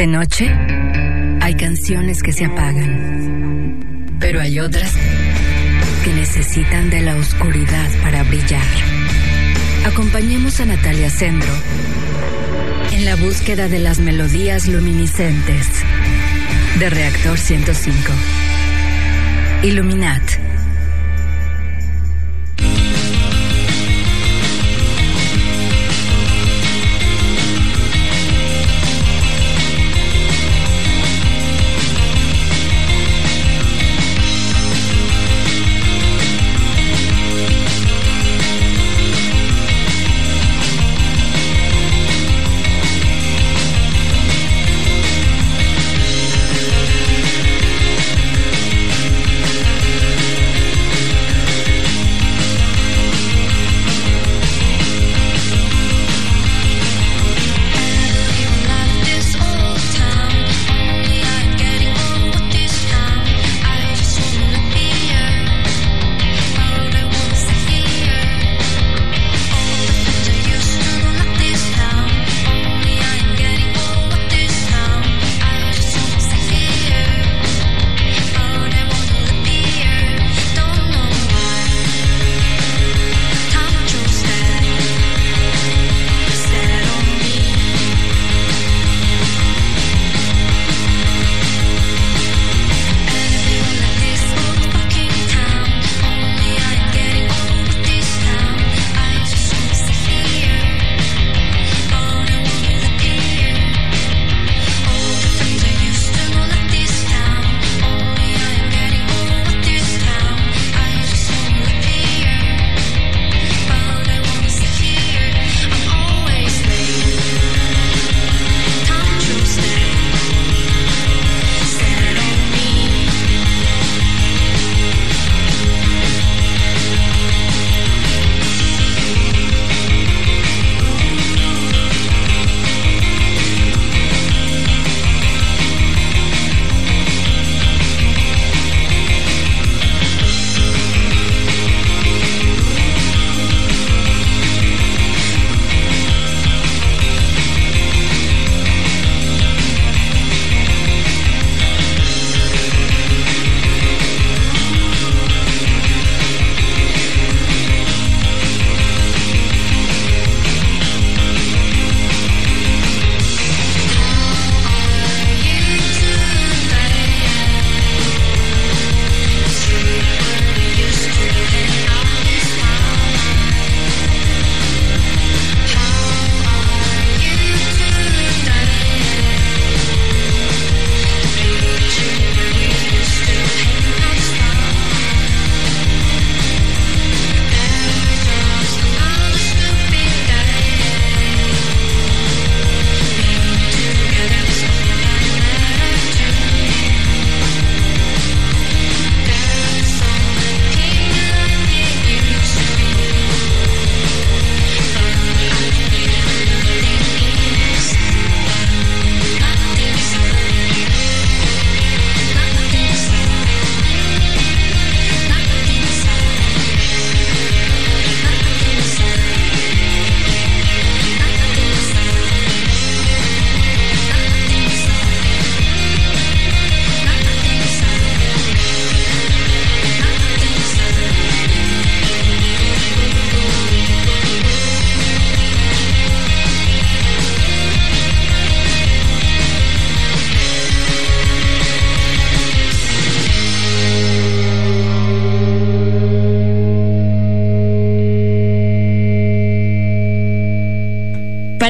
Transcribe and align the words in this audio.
De 0.00 0.06
noche 0.06 0.50
hay 1.42 1.54
canciones 1.56 2.22
que 2.22 2.32
se 2.32 2.46
apagan, 2.46 4.16
pero 4.18 4.40
hay 4.40 4.58
otras 4.58 4.94
que 6.02 6.14
necesitan 6.14 6.88
de 6.88 7.02
la 7.02 7.16
oscuridad 7.16 7.86
para 8.02 8.22
brillar. 8.22 8.64
Acompañemos 9.84 10.58
a 10.60 10.64
Natalia 10.64 11.10
Sendro 11.10 11.52
en 12.92 13.04
la 13.04 13.14
búsqueda 13.16 13.68
de 13.68 13.78
las 13.78 13.98
melodías 13.98 14.68
luminiscentes 14.68 15.68
de 16.78 16.88
Reactor 16.88 17.36
105. 17.36 18.10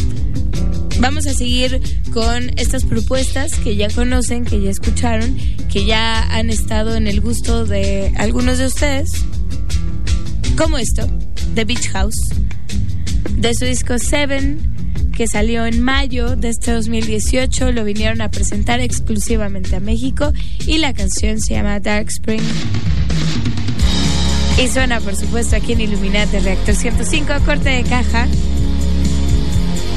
vamos 1.00 1.26
a 1.26 1.34
seguir 1.34 1.80
con 2.12 2.50
estas 2.58 2.84
propuestas 2.84 3.54
que 3.54 3.76
ya 3.76 3.88
conocen, 3.88 4.44
que 4.44 4.60
ya 4.60 4.70
escucharon, 4.70 5.36
que 5.72 5.86
ya 5.86 6.22
han 6.36 6.50
estado 6.50 6.96
en 6.96 7.06
el 7.06 7.20
gusto 7.20 7.64
de 7.64 8.12
algunos 8.16 8.58
de 8.58 8.66
ustedes 8.66 9.10
como 10.56 10.76
esto, 10.76 11.08
The 11.54 11.64
Beach 11.64 11.88
House, 11.88 12.18
de 13.42 13.54
su 13.54 13.64
disco 13.64 13.98
Seven, 13.98 14.60
que 15.16 15.26
salió 15.26 15.66
en 15.66 15.82
mayo 15.82 16.36
de 16.36 16.48
este 16.50 16.70
2018, 16.70 17.72
lo 17.72 17.82
vinieron 17.82 18.20
a 18.20 18.30
presentar 18.30 18.78
exclusivamente 18.78 19.74
a 19.74 19.80
México 19.80 20.32
y 20.64 20.78
la 20.78 20.94
canción 20.94 21.40
se 21.40 21.54
llama 21.54 21.80
Dark 21.80 22.06
Spring. 22.08 22.40
Y 24.62 24.68
suena, 24.68 25.00
por 25.00 25.16
supuesto, 25.16 25.56
aquí 25.56 25.72
en 25.72 25.80
Illuminate 25.80 26.38
Reactor 26.38 26.76
105 26.76 27.32
a 27.32 27.40
corte 27.40 27.70
de 27.70 27.82
caja. 27.82 28.28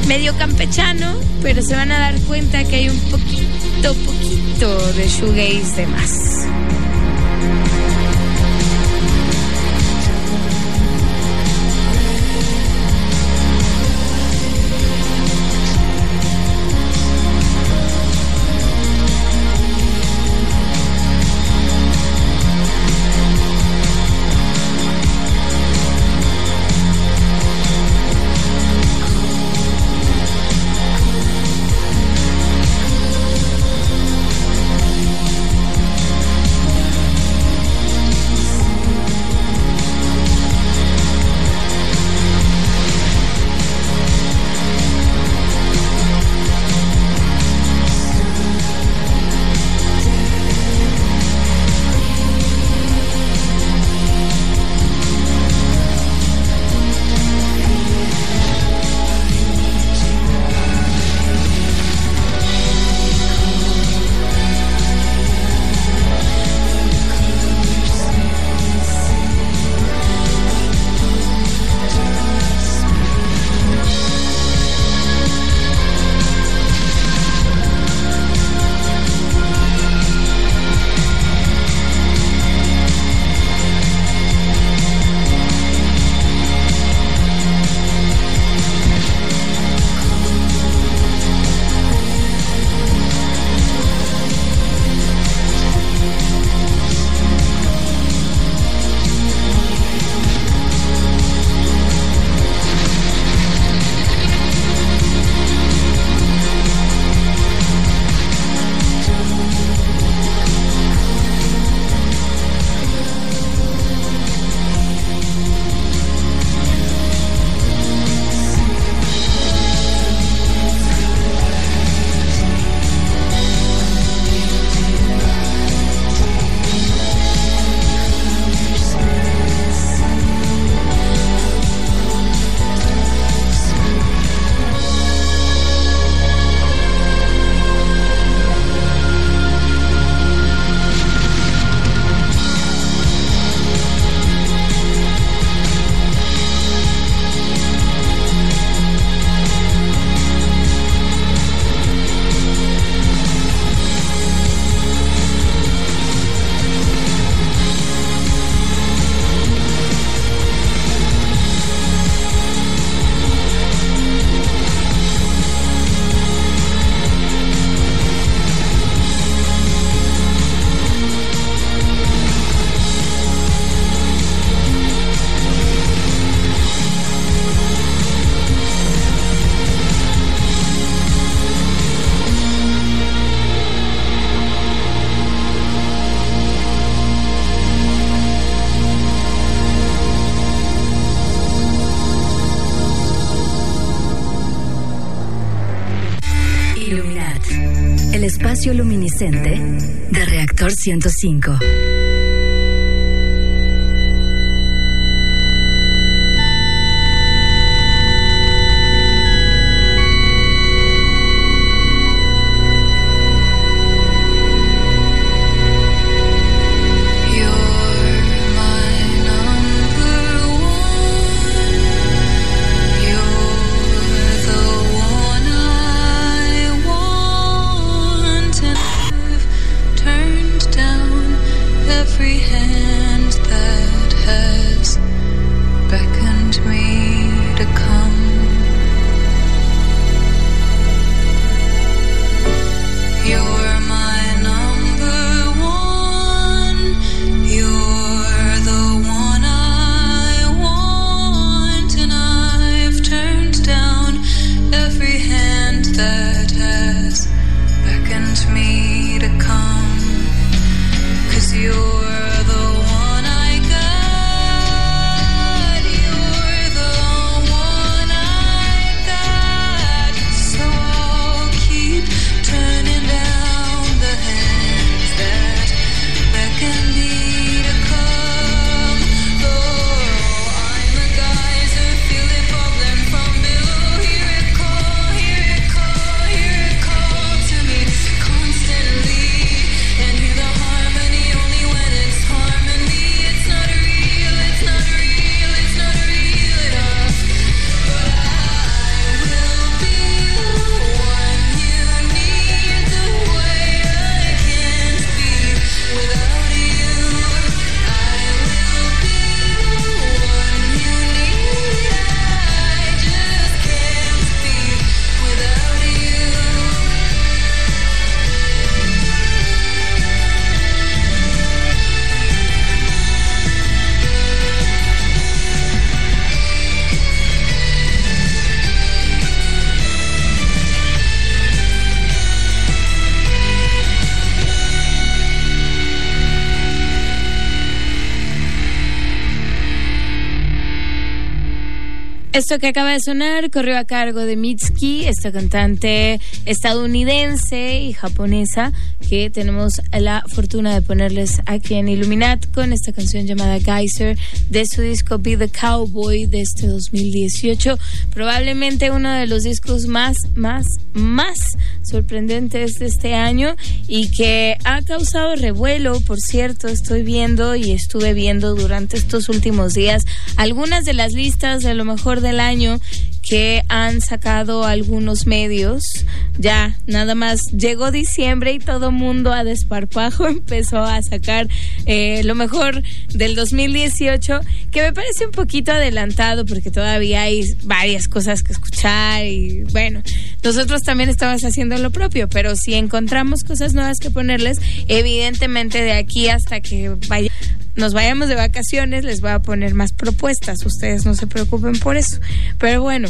Medio 0.08 0.36
campechano, 0.38 1.14
pero 1.44 1.62
se 1.62 1.76
van 1.76 1.92
a 1.92 2.00
dar 2.00 2.20
cuenta 2.22 2.64
que 2.64 2.78
hay 2.78 2.90
un 2.90 3.00
poquito, 3.12 3.94
poquito 4.06 4.94
de 4.94 5.08
shoegaze 5.08 5.82
de 5.82 5.88
más. 5.88 6.48
De 199.08 200.26
Reactor 200.26 200.72
105. 200.72 202.25
Esto 342.36 342.60
que 342.60 342.68
acaba 342.68 342.92
de 342.92 343.00
sonar 343.00 343.50
corrió 343.50 343.78
a 343.78 343.86
cargo 343.86 344.20
de 344.20 344.36
Mitski, 344.36 345.06
esta 345.06 345.32
cantante 345.32 346.20
estadounidense 346.46 347.80
y 347.80 347.94
japonesa 347.94 348.74
que 349.08 349.30
tenemos 349.30 349.82
la 349.98 350.22
fortuna 350.28 350.74
de 350.74 350.82
ponerles 350.82 351.42
aquí 351.46 351.76
en 351.76 351.88
Illuminat 351.88 352.46
con 352.52 352.74
esta 352.74 352.92
canción 352.92 353.26
llamada 353.26 353.62
Geyser 353.62 354.18
de 354.50 354.66
su 354.66 354.82
disco 354.82 355.18
Be 355.18 355.38
the 355.38 355.48
Cowboy 355.48 356.26
de 356.26 356.42
este 356.42 356.68
2018. 356.68 357.78
Probablemente 358.14 358.92
uno 358.92 359.14
de 359.14 359.28
los 359.28 359.44
discos 359.44 359.86
más, 359.86 360.18
más, 360.36 360.66
más 360.94 361.38
sorprendentes 361.84 362.80
de 362.80 362.88
este 362.88 363.14
año 363.14 363.56
y 363.88 364.10
que 364.10 364.58
ha 364.66 364.82
causado 364.82 365.38
revuelo, 365.38 366.02
por 366.02 366.20
cierto, 366.20 366.68
estoy 366.68 367.04
viendo 367.04 367.56
y 367.56 367.72
estuve 367.72 368.14
viendo 368.14 368.56
durante 368.56 368.98
estos 368.98 369.30
últimos 369.30 369.74
días 369.74 370.04
algunas 370.36 370.84
de 370.84 370.96
las 370.96 371.14
listas 371.14 371.64
de 371.64 371.76
lo 371.76 371.86
mejor 371.86 372.25
del 372.26 372.40
año 372.40 372.80
que 373.28 373.64
han 373.70 374.02
sacado 374.02 374.66
algunos 374.66 375.26
medios. 375.26 375.84
Ya, 376.38 376.78
nada 376.86 377.16
más 377.16 377.40
llegó 377.58 377.92
diciembre 377.92 378.54
y 378.54 378.60
todo 378.60 378.92
mundo 378.92 379.34
a 379.34 379.44
desparpajo 379.44 380.28
empezó 380.28 380.84
a 380.84 381.02
sacar 381.02 381.48
eh, 381.86 382.24
lo 382.24 382.36
mejor 382.36 382.84
del 383.10 383.36
2018, 383.36 384.42
que 384.72 384.82
me 384.82 384.94
parece 384.94 385.26
un 385.26 385.32
poquito 385.32 385.72
adelantado 385.72 386.46
porque 386.46 386.72
todavía 386.72 387.24
hay 387.24 387.56
varias 387.64 388.08
cosas 388.08 388.44
que 388.44 388.54
escuchar 388.54 389.26
y 389.26 389.64
bueno, 389.72 390.02
nosotros 390.44 390.84
también 390.84 391.10
estamos 391.10 391.44
haciendo 391.44 391.78
lo 391.78 391.92
propio, 391.92 392.30
pero 392.30 392.56
si 392.56 392.76
encontramos 392.76 393.44
cosas 393.44 393.74
nuevas 393.74 393.98
que 394.00 394.12
ponerles, 394.12 394.60
evidentemente 394.88 395.82
de 395.82 395.94
aquí 395.94 396.30
hasta 396.30 396.62
que 396.62 396.96
vaya 397.08 397.32
nos 397.76 397.94
vayamos 397.94 398.30
de 398.30 398.36
vacaciones, 398.36 399.04
les 399.04 399.22
voy 399.22 399.32
a 399.32 399.40
poner 399.40 399.74
más 399.74 399.92
propuestas. 399.94 400.66
Ustedes 400.66 401.06
no 401.06 401.14
se 401.14 401.28
preocupen 401.28 401.80
por 401.80 401.98
eso. 401.98 402.20
Pero 402.58 402.82
bueno, 402.82 403.10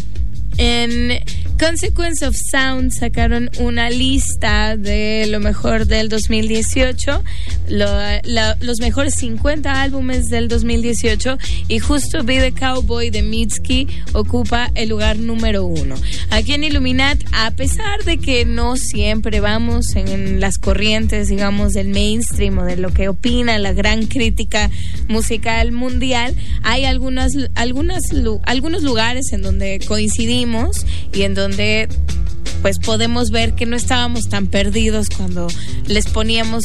en 0.58 1.20
Consequence 1.58 2.26
of 2.26 2.36
Sound 2.36 2.92
sacaron 2.92 3.50
una 3.60 3.90
lista 3.90 4.76
de 4.76 5.26
lo 5.30 5.40
mejor 5.40 5.88
del 5.88 6.10
2018, 6.10 7.24
los 7.70 8.80
mejores 8.82 9.16
50 9.16 9.82
álbumes 9.82 10.26
del 10.26 10.50
2018 10.50 11.38
y 11.70 11.80
justo 11.80 12.26
Be 12.26 12.42
the 12.42 12.52
Cowboy 12.52 13.10
de 13.10 13.22
Mitski 13.22 13.88
ocupa 14.12 14.70
el 14.76 14.90
lugar 14.90 15.18
número 15.18 15.66
uno. 15.66 15.96
Aquí 16.30 16.52
en 16.52 16.66
Illuminat, 16.66 17.20
a 17.32 17.52
pesar 17.52 18.04
de 18.04 18.18
que 18.18 18.44
no 18.44 18.76
siempre 18.76 19.40
vamos 19.40 19.96
en 19.96 20.42
las 20.42 20.58
corrientes, 20.58 21.30
digamos, 21.30 21.72
del 21.72 21.88
mainstream 21.88 22.58
o 22.58 22.66
de 22.66 22.76
lo 22.76 22.92
que 22.92 23.08
opina 23.08 23.58
la 23.60 23.72
gran 23.72 24.08
crítica 24.08 24.70
musical 25.08 25.72
mundial, 25.72 26.36
hay 26.64 26.84
algunas, 26.84 27.32
algunas, 27.56 28.04
algunos 28.44 28.84
lugares 28.84 29.32
en 29.32 29.42
donde 29.42 29.80
coincidimos 29.88 30.86
y 31.14 31.22
en 31.22 31.34
donde 31.34 31.45
donde 31.48 31.88
pues 32.66 32.80
podemos 32.80 33.30
ver 33.30 33.54
que 33.54 33.68
no 33.68 33.76
estábamos 33.76 34.28
tan 34.28 34.48
perdidos 34.48 35.10
cuando 35.16 35.46
les 35.86 36.08
poníamos 36.08 36.64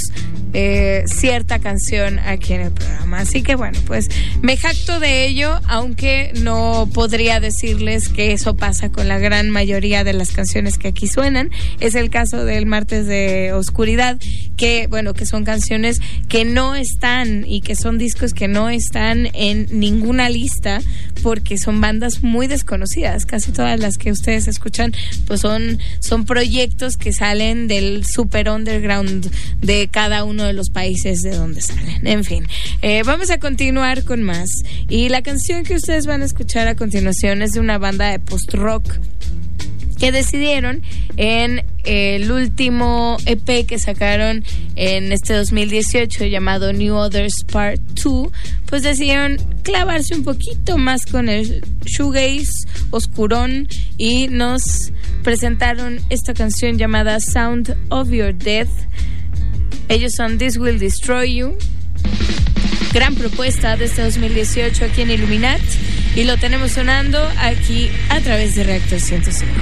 eh, 0.55 1.05
cierta 1.07 1.59
canción 1.59 2.19
aquí 2.21 2.55
en 2.55 2.63
el 2.63 2.73
programa. 2.73 3.19
Así 3.19 3.43
que 3.43 3.55
bueno, 3.55 3.79
pues 3.87 4.07
me 4.41 4.57
jacto 4.57 4.99
de 4.99 5.27
ello, 5.27 5.61
aunque 5.69 6.33
no 6.41 6.89
podría 6.95 7.39
decirles 7.39 8.09
que 8.09 8.33
eso 8.33 8.57
pasa 8.57 8.91
con 8.91 9.09
la 9.09 9.19
gran 9.19 9.51
mayoría 9.51 10.03
de 10.03 10.15
las 10.15 10.31
canciones 10.31 10.79
que 10.79 10.89
aquí 10.89 11.07
suenan. 11.07 11.51
Es 11.81 11.95
el 11.95 12.09
caso 12.09 12.47
del 12.47 12.65
Martes 12.65 13.07
de 13.07 13.53
Oscuridad, 13.53 14.17
que 14.57 14.87
bueno, 14.89 15.13
que 15.13 15.27
son 15.27 15.45
canciones 15.45 16.01
que 16.31 16.47
no 16.47 16.77
están 16.77 17.45
y 17.47 17.61
que 17.61 17.77
son 17.77 17.99
discos 17.99 18.33
que 18.33 18.49
no 18.49 18.71
están 18.71 19.29
en 19.35 19.67
ninguna 19.71 20.31
lista 20.31 20.81
porque 21.23 21.59
son 21.59 21.83
bandas 21.83 22.23
muy 22.23 22.47
desconocidas. 22.47 23.27
Casi 23.27 23.53
todas 23.53 23.79
las 23.79 23.99
que 23.99 24.11
ustedes 24.11 24.49
escuchan 24.49 24.95
pues 25.27 25.43
son 25.43 25.79
son 25.99 26.25
proyectos 26.25 26.97
que 26.97 27.13
salen 27.13 27.69
del 27.69 28.05
super 28.05 28.49
underground 28.49 29.31
de 29.61 29.89
cada 29.89 30.25
uno 30.25 30.45
de 30.45 30.53
los 30.53 30.71
países 30.71 31.21
de 31.21 31.37
donde 31.37 31.61
salen. 31.61 32.07
En 32.07 32.25
fin, 32.25 32.47
eh, 32.83 33.03
vamos 33.05 33.31
a 33.31 33.39
continuar 33.39 34.05
con 34.05 34.23
más. 34.23 34.49
Y 34.89 35.09
la 35.09 35.23
canción 35.23 35.65
que 35.65 35.75
ustedes 35.75 36.07
van 36.07 36.23
a 36.23 36.25
escuchar 36.25 36.69
a 36.69 36.75
continuación 36.75 37.43
es 37.43 37.53
de 37.53 37.61
una 37.61 37.79
banda 37.79 38.11
de 38.11 38.19
post-rock 38.19 38.99
que 40.01 40.11
decidieron 40.13 40.83
en 41.19 41.63
el 41.85 42.33
último 42.33 43.19
EP 43.27 43.67
que 43.67 43.79
sacaron 43.79 44.43
en 44.75 45.13
este 45.13 45.35
2018 45.35 46.25
llamado 46.25 46.73
New 46.73 46.95
Others 46.97 47.45
Part 47.53 47.81
2, 48.03 48.29
pues 48.67 48.83
decidieron 48.83 49.37
clavarse 49.63 50.15
un 50.15 50.25
poquito 50.25 50.79
más 50.79 51.05
con 51.05 51.29
el 51.29 51.63
shoegaze 51.85 52.67
oscurón 52.91 53.69
y 53.99 54.29
nos 54.29 54.91
presentaron 55.23 56.01
esta 56.09 56.33
canción 56.33 56.79
llamada 56.79 57.21
Sound 57.21 57.77
of 57.91 58.11
Your 58.11 58.35
Death. 58.35 58.71
Ellos 59.89 60.13
son 60.17 60.39
This 60.39 60.57
Will 60.57 60.79
Destroy 60.79 61.35
You. 61.37 61.57
Gran 62.95 63.15
propuesta 63.15 63.77
de 63.77 63.85
este 63.85 64.03
2018 64.03 64.87
aquí 64.87 65.03
en 65.03 65.11
Illuminat 65.11 65.61
y 66.15 66.25
lo 66.25 66.37
tenemos 66.37 66.73
sonando 66.73 67.19
aquí 67.39 67.91
a 68.09 68.21
través 68.21 68.55
de 68.55 68.65
Reactor 68.65 69.01
105. 69.01 69.53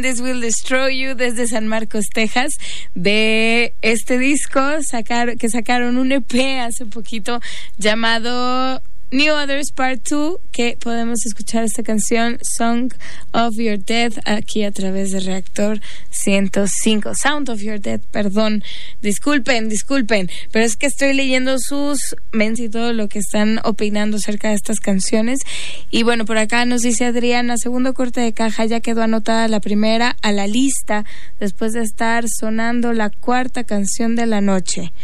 This 0.00 0.20
Will 0.20 0.40
Destroy 0.40 0.96
You 0.96 1.14
desde 1.14 1.46
San 1.46 1.68
Marcos, 1.68 2.06
Texas, 2.12 2.52
de 2.94 3.74
este 3.82 4.16
disco 4.18 4.60
sacar, 4.82 5.36
que 5.36 5.50
sacaron 5.50 5.98
un 5.98 6.12
EP 6.12 6.60
hace 6.60 6.86
poquito 6.86 7.40
llamado 7.76 8.80
New 9.12 9.30
Others 9.34 9.72
Part 9.72 10.08
2, 10.08 10.38
que 10.52 10.78
podemos 10.80 11.26
escuchar 11.26 11.64
esta 11.64 11.82
canción, 11.82 12.38
Song 12.40 12.94
of 13.32 13.56
Your 13.58 13.78
Death, 13.78 14.18
aquí 14.24 14.64
a 14.64 14.72
través 14.72 15.12
de 15.12 15.20
Reactor 15.20 15.82
105. 16.08 17.14
Sound 17.14 17.50
of 17.50 17.60
Your 17.60 17.78
Death, 17.78 18.00
perdón. 18.10 18.64
Disculpen, 19.02 19.68
disculpen, 19.68 20.30
pero 20.50 20.64
es 20.64 20.78
que 20.78 20.86
estoy 20.86 21.12
leyendo 21.12 21.58
sus 21.58 22.16
mens 22.32 22.58
y 22.58 22.70
todo 22.70 22.94
lo 22.94 23.08
que 23.08 23.18
están 23.18 23.60
opinando 23.64 24.16
acerca 24.16 24.48
de 24.48 24.54
estas 24.54 24.80
canciones. 24.80 25.40
Y 25.90 26.04
bueno, 26.04 26.24
por 26.24 26.38
acá 26.38 26.64
nos 26.64 26.80
dice 26.80 27.04
Adriana, 27.04 27.58
segundo 27.58 27.92
corte 27.92 28.22
de 28.22 28.32
caja, 28.32 28.64
ya 28.64 28.80
quedó 28.80 29.02
anotada 29.02 29.46
la 29.46 29.60
primera 29.60 30.16
a 30.22 30.32
la 30.32 30.46
lista 30.46 31.04
después 31.38 31.74
de 31.74 31.82
estar 31.82 32.24
sonando 32.30 32.94
la 32.94 33.10
cuarta 33.10 33.64
canción 33.64 34.16
de 34.16 34.24
la 34.24 34.40
noche. 34.40 34.94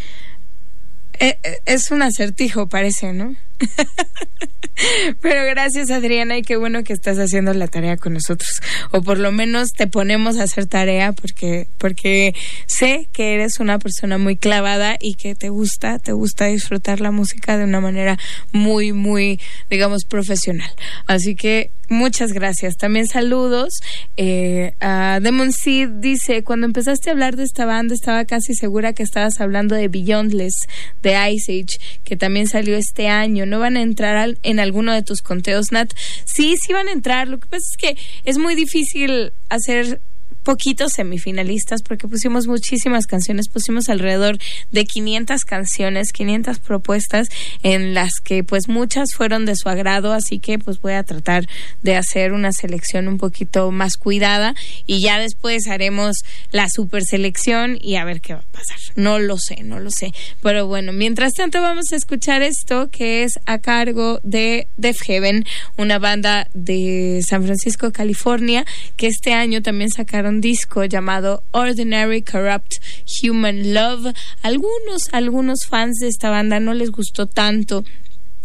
Eh, 1.21 1.39
eh, 1.43 1.59
es 1.67 1.91
un 1.91 2.01
acertijo, 2.01 2.71
parece, 2.71 3.13
¿no? 3.13 3.37
Pero 5.21 5.45
gracias 5.45 5.91
Adriana 5.91 6.39
y 6.39 6.43
qué 6.43 6.57
bueno 6.57 6.85
que 6.85 6.93
estás 6.93 7.19
haciendo 7.19 7.53
la 7.53 7.67
tarea 7.67 7.97
con 7.97 8.15
nosotros 8.15 8.61
o 8.93 9.03
por 9.03 9.19
lo 9.19 9.33
menos 9.33 9.71
te 9.71 9.89
ponemos 9.89 10.39
a 10.39 10.45
hacer 10.45 10.67
tarea 10.67 11.13
porque 11.13 11.69
porque 11.79 12.35
sé 12.67 13.09
que 13.13 13.35
eres 13.35 13.59
una 13.59 13.81
persona 13.81 14.19
muy 14.19 14.37
clavada 14.37 14.97
y 15.01 15.15
que 15.15 15.35
te 15.35 15.49
gusta 15.49 15.99
te 15.99 16.13
gusta 16.13 16.47
disfrutar 16.47 17.01
la 17.01 17.11
música 17.11 17.59
de 17.59 17.65
una 17.65 17.81
manera 17.81 18.19
muy 18.53 18.93
muy 18.93 19.41
digamos 19.69 20.05
profesional 20.05 20.71
así 21.07 21.35
que 21.35 21.73
Muchas 21.91 22.35
gracias. 22.35 22.77
También 22.77 23.07
saludos 23.07 23.73
eh, 24.19 24.75
a 24.79 25.21
Demon 25.23 25.53
Seed. 25.53 25.89
Dice, 25.89 26.45
cuando 26.45 26.67
empezaste 26.67 27.09
a 27.09 27.15
hablar 27.15 27.35
de 27.35 27.45
esta 27.45 27.65
banda 27.65 27.95
estaba 27.95 28.27
casi 28.27 28.55
segura 28.55 28.93
que 28.93 29.03
estabas 29.03 29.41
hablando 29.41 29.75
de 29.75 29.89
Beyondless, 29.89 30.53
de 31.03 31.31
Ice 31.31 31.51
Age, 31.51 31.79
que 32.05 32.17
también 32.17 32.47
salió 32.47 32.77
este 32.77 33.09
año. 33.09 33.47
¿No 33.49 33.59
van 33.59 33.77
a 33.77 33.83
entrar 33.83 34.37
en 34.43 34.61
alguno 34.61 34.93
de 34.93 35.03
tus 35.03 35.23
conteos, 35.23 35.73
Nat? 35.73 35.93
Sí, 36.25 36.57
sí 36.65 36.73
van 36.73 36.89
a 36.89 36.93
entrar. 36.93 37.29
Lo 37.29 37.39
que 37.39 37.47
pasa 37.47 37.65
es 37.71 37.77
que 37.77 38.03
es 38.25 38.39
muy 38.39 38.55
difícil 38.55 39.33
hacer 39.49 40.01
poquitos 40.43 40.93
semifinalistas 40.93 41.83
porque 41.83 42.09
pusimos 42.09 42.47
muchísimas 42.47 43.07
canciones, 43.07 43.49
pusimos 43.49 43.89
alrededor 43.89 44.39
de 44.71 44.85
500 44.85 45.45
canciones, 45.45 46.13
500 46.13 46.59
propuestas 46.59 47.29
en 47.63 47.95
las 47.95 48.21
que 48.23 48.45
pues 48.45 48.69
muchas 48.69 49.15
fueron 49.15 49.47
de 49.47 49.57
su 49.57 49.69
agrado, 49.69 50.13
así 50.13 50.39
que 50.39 50.59
pues 50.59 50.81
voy 50.81 50.93
a 50.93 51.03
tratar 51.03 51.47
de 51.83 51.97
hacer 51.97 52.33
una 52.33 52.53
selección 52.53 53.09
un 53.09 53.19
poquito 53.19 53.71
más 53.71 53.97
cuidada 53.97 54.55
y 54.87 55.01
ya 55.01 55.19
después 55.19 55.69
haremos 55.69 56.17
la 56.53 56.69
super 56.69 57.03
selección 57.05 57.79
y 57.81 57.97
a 57.97 58.05
ver 58.05 58.21
qué 58.21 58.35
va 58.35 58.41
a 58.41 58.53
pasar. 58.53 58.79
No 58.97 59.19
lo 59.19 59.39
sé, 59.39 59.63
no 59.63 59.79
lo 59.81 59.91
sé, 59.91 60.13
pero 60.43 60.67
bueno, 60.67 60.93
mientras 60.93 61.33
tanto 61.33 61.61
vamos 61.61 61.87
a 61.93 61.97
escuchar 61.97 62.43
esto 62.43 62.91
que 62.91 63.25
es 63.25 63.39
a 63.47 63.59
cargo 63.59 64.21
de 64.23 64.69
Def 64.77 65.01
Heaven, 65.03 65.45
una 65.77 65.99
banda 65.99 66.49
de 66.55 67.23
San 67.27 67.45
Francisco, 67.45 67.93
California, 67.93 68.65
que 68.97 69.07
este 69.07 69.33
año 69.33 69.63
también 69.63 69.91
sacaron 69.91 70.28
disco 70.41 70.85
llamado 70.85 71.43
Ordinary 71.51 72.23
Corrupt 72.23 72.77
Human 73.23 73.75
Love. 73.75 74.15
Algunos, 74.43 75.03
algunos 75.13 75.67
fans 75.69 75.97
de 76.01 76.09
esta 76.09 76.31
banda 76.31 76.61
no 76.61 76.75
les 76.75 76.91
gustó 76.91 77.27
tanto 77.27 77.85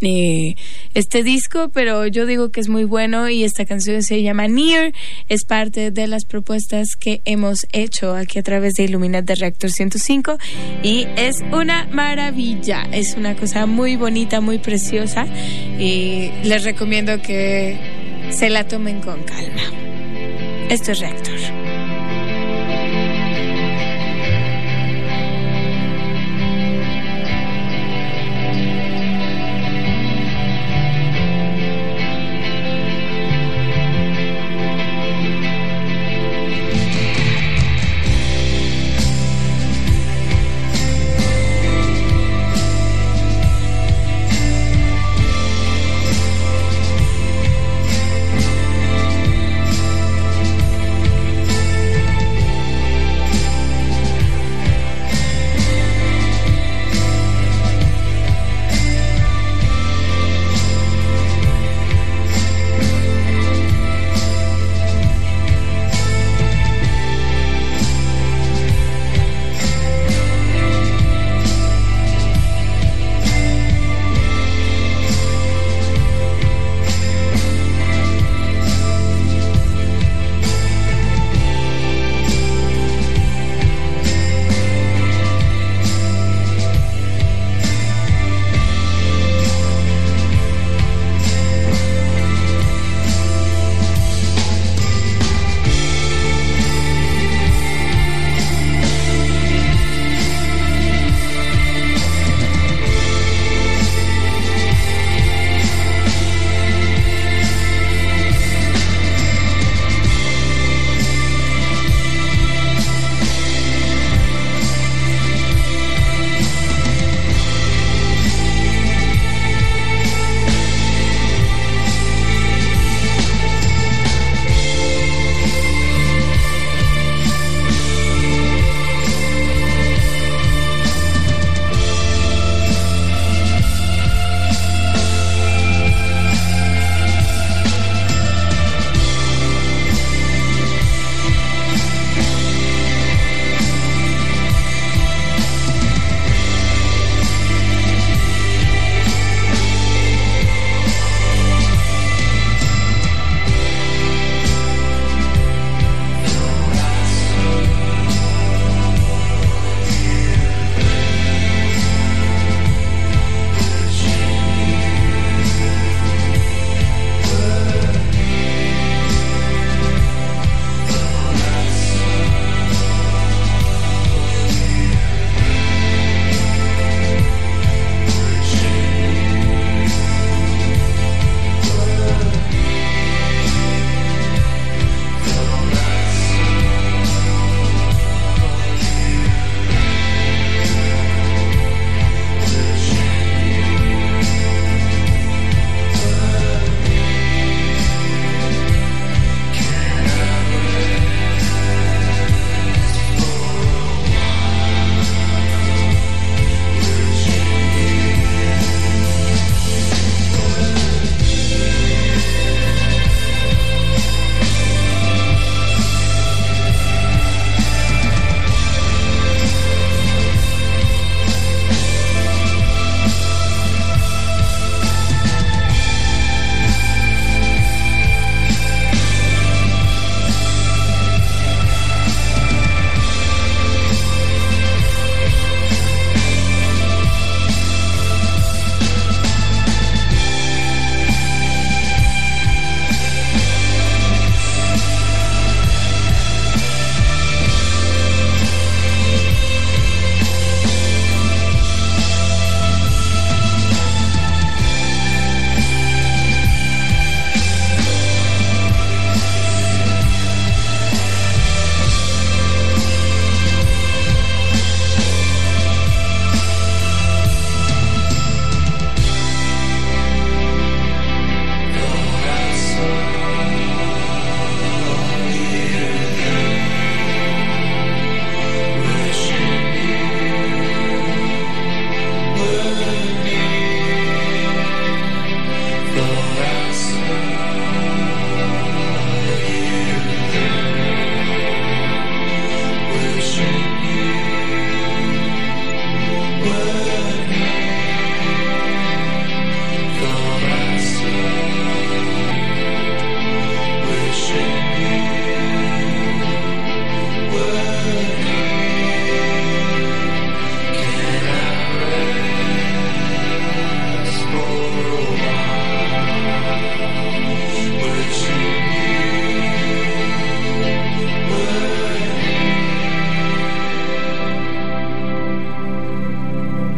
eh, 0.05 0.55
este 0.93 1.23
disco, 1.23 1.69
pero 1.73 2.05
yo 2.07 2.25
digo 2.25 2.49
que 2.49 2.59
es 2.59 2.67
muy 2.67 2.83
bueno 2.83 3.29
y 3.29 3.43
esta 3.43 3.65
canción 3.65 4.03
se 4.03 4.21
llama 4.21 4.47
Near, 4.47 4.91
es 5.29 5.45
parte 5.45 5.91
de 5.91 6.07
las 6.07 6.25
propuestas 6.25 6.95
que 6.99 7.21
hemos 7.25 7.65
hecho 7.71 8.13
aquí 8.13 8.39
a 8.39 8.43
través 8.43 8.73
de 8.73 8.83
Illuminat 8.83 9.23
de 9.23 9.35
Reactor 9.35 9.71
105 9.71 10.37
y 10.83 11.07
es 11.15 11.37
una 11.53 11.87
maravilla, 11.91 12.83
es 12.91 13.15
una 13.15 13.35
cosa 13.35 13.65
muy 13.65 13.95
bonita, 13.95 14.41
muy 14.41 14.57
preciosa 14.57 15.25
y 15.79 16.31
les 16.43 16.63
recomiendo 16.63 17.21
que 17.21 17.79
se 18.29 18.49
la 18.49 18.67
tomen 18.67 18.99
con 18.99 19.23
calma. 19.23 19.61
Esto 20.69 20.91
es 20.91 20.99
Reactor. 20.99 21.62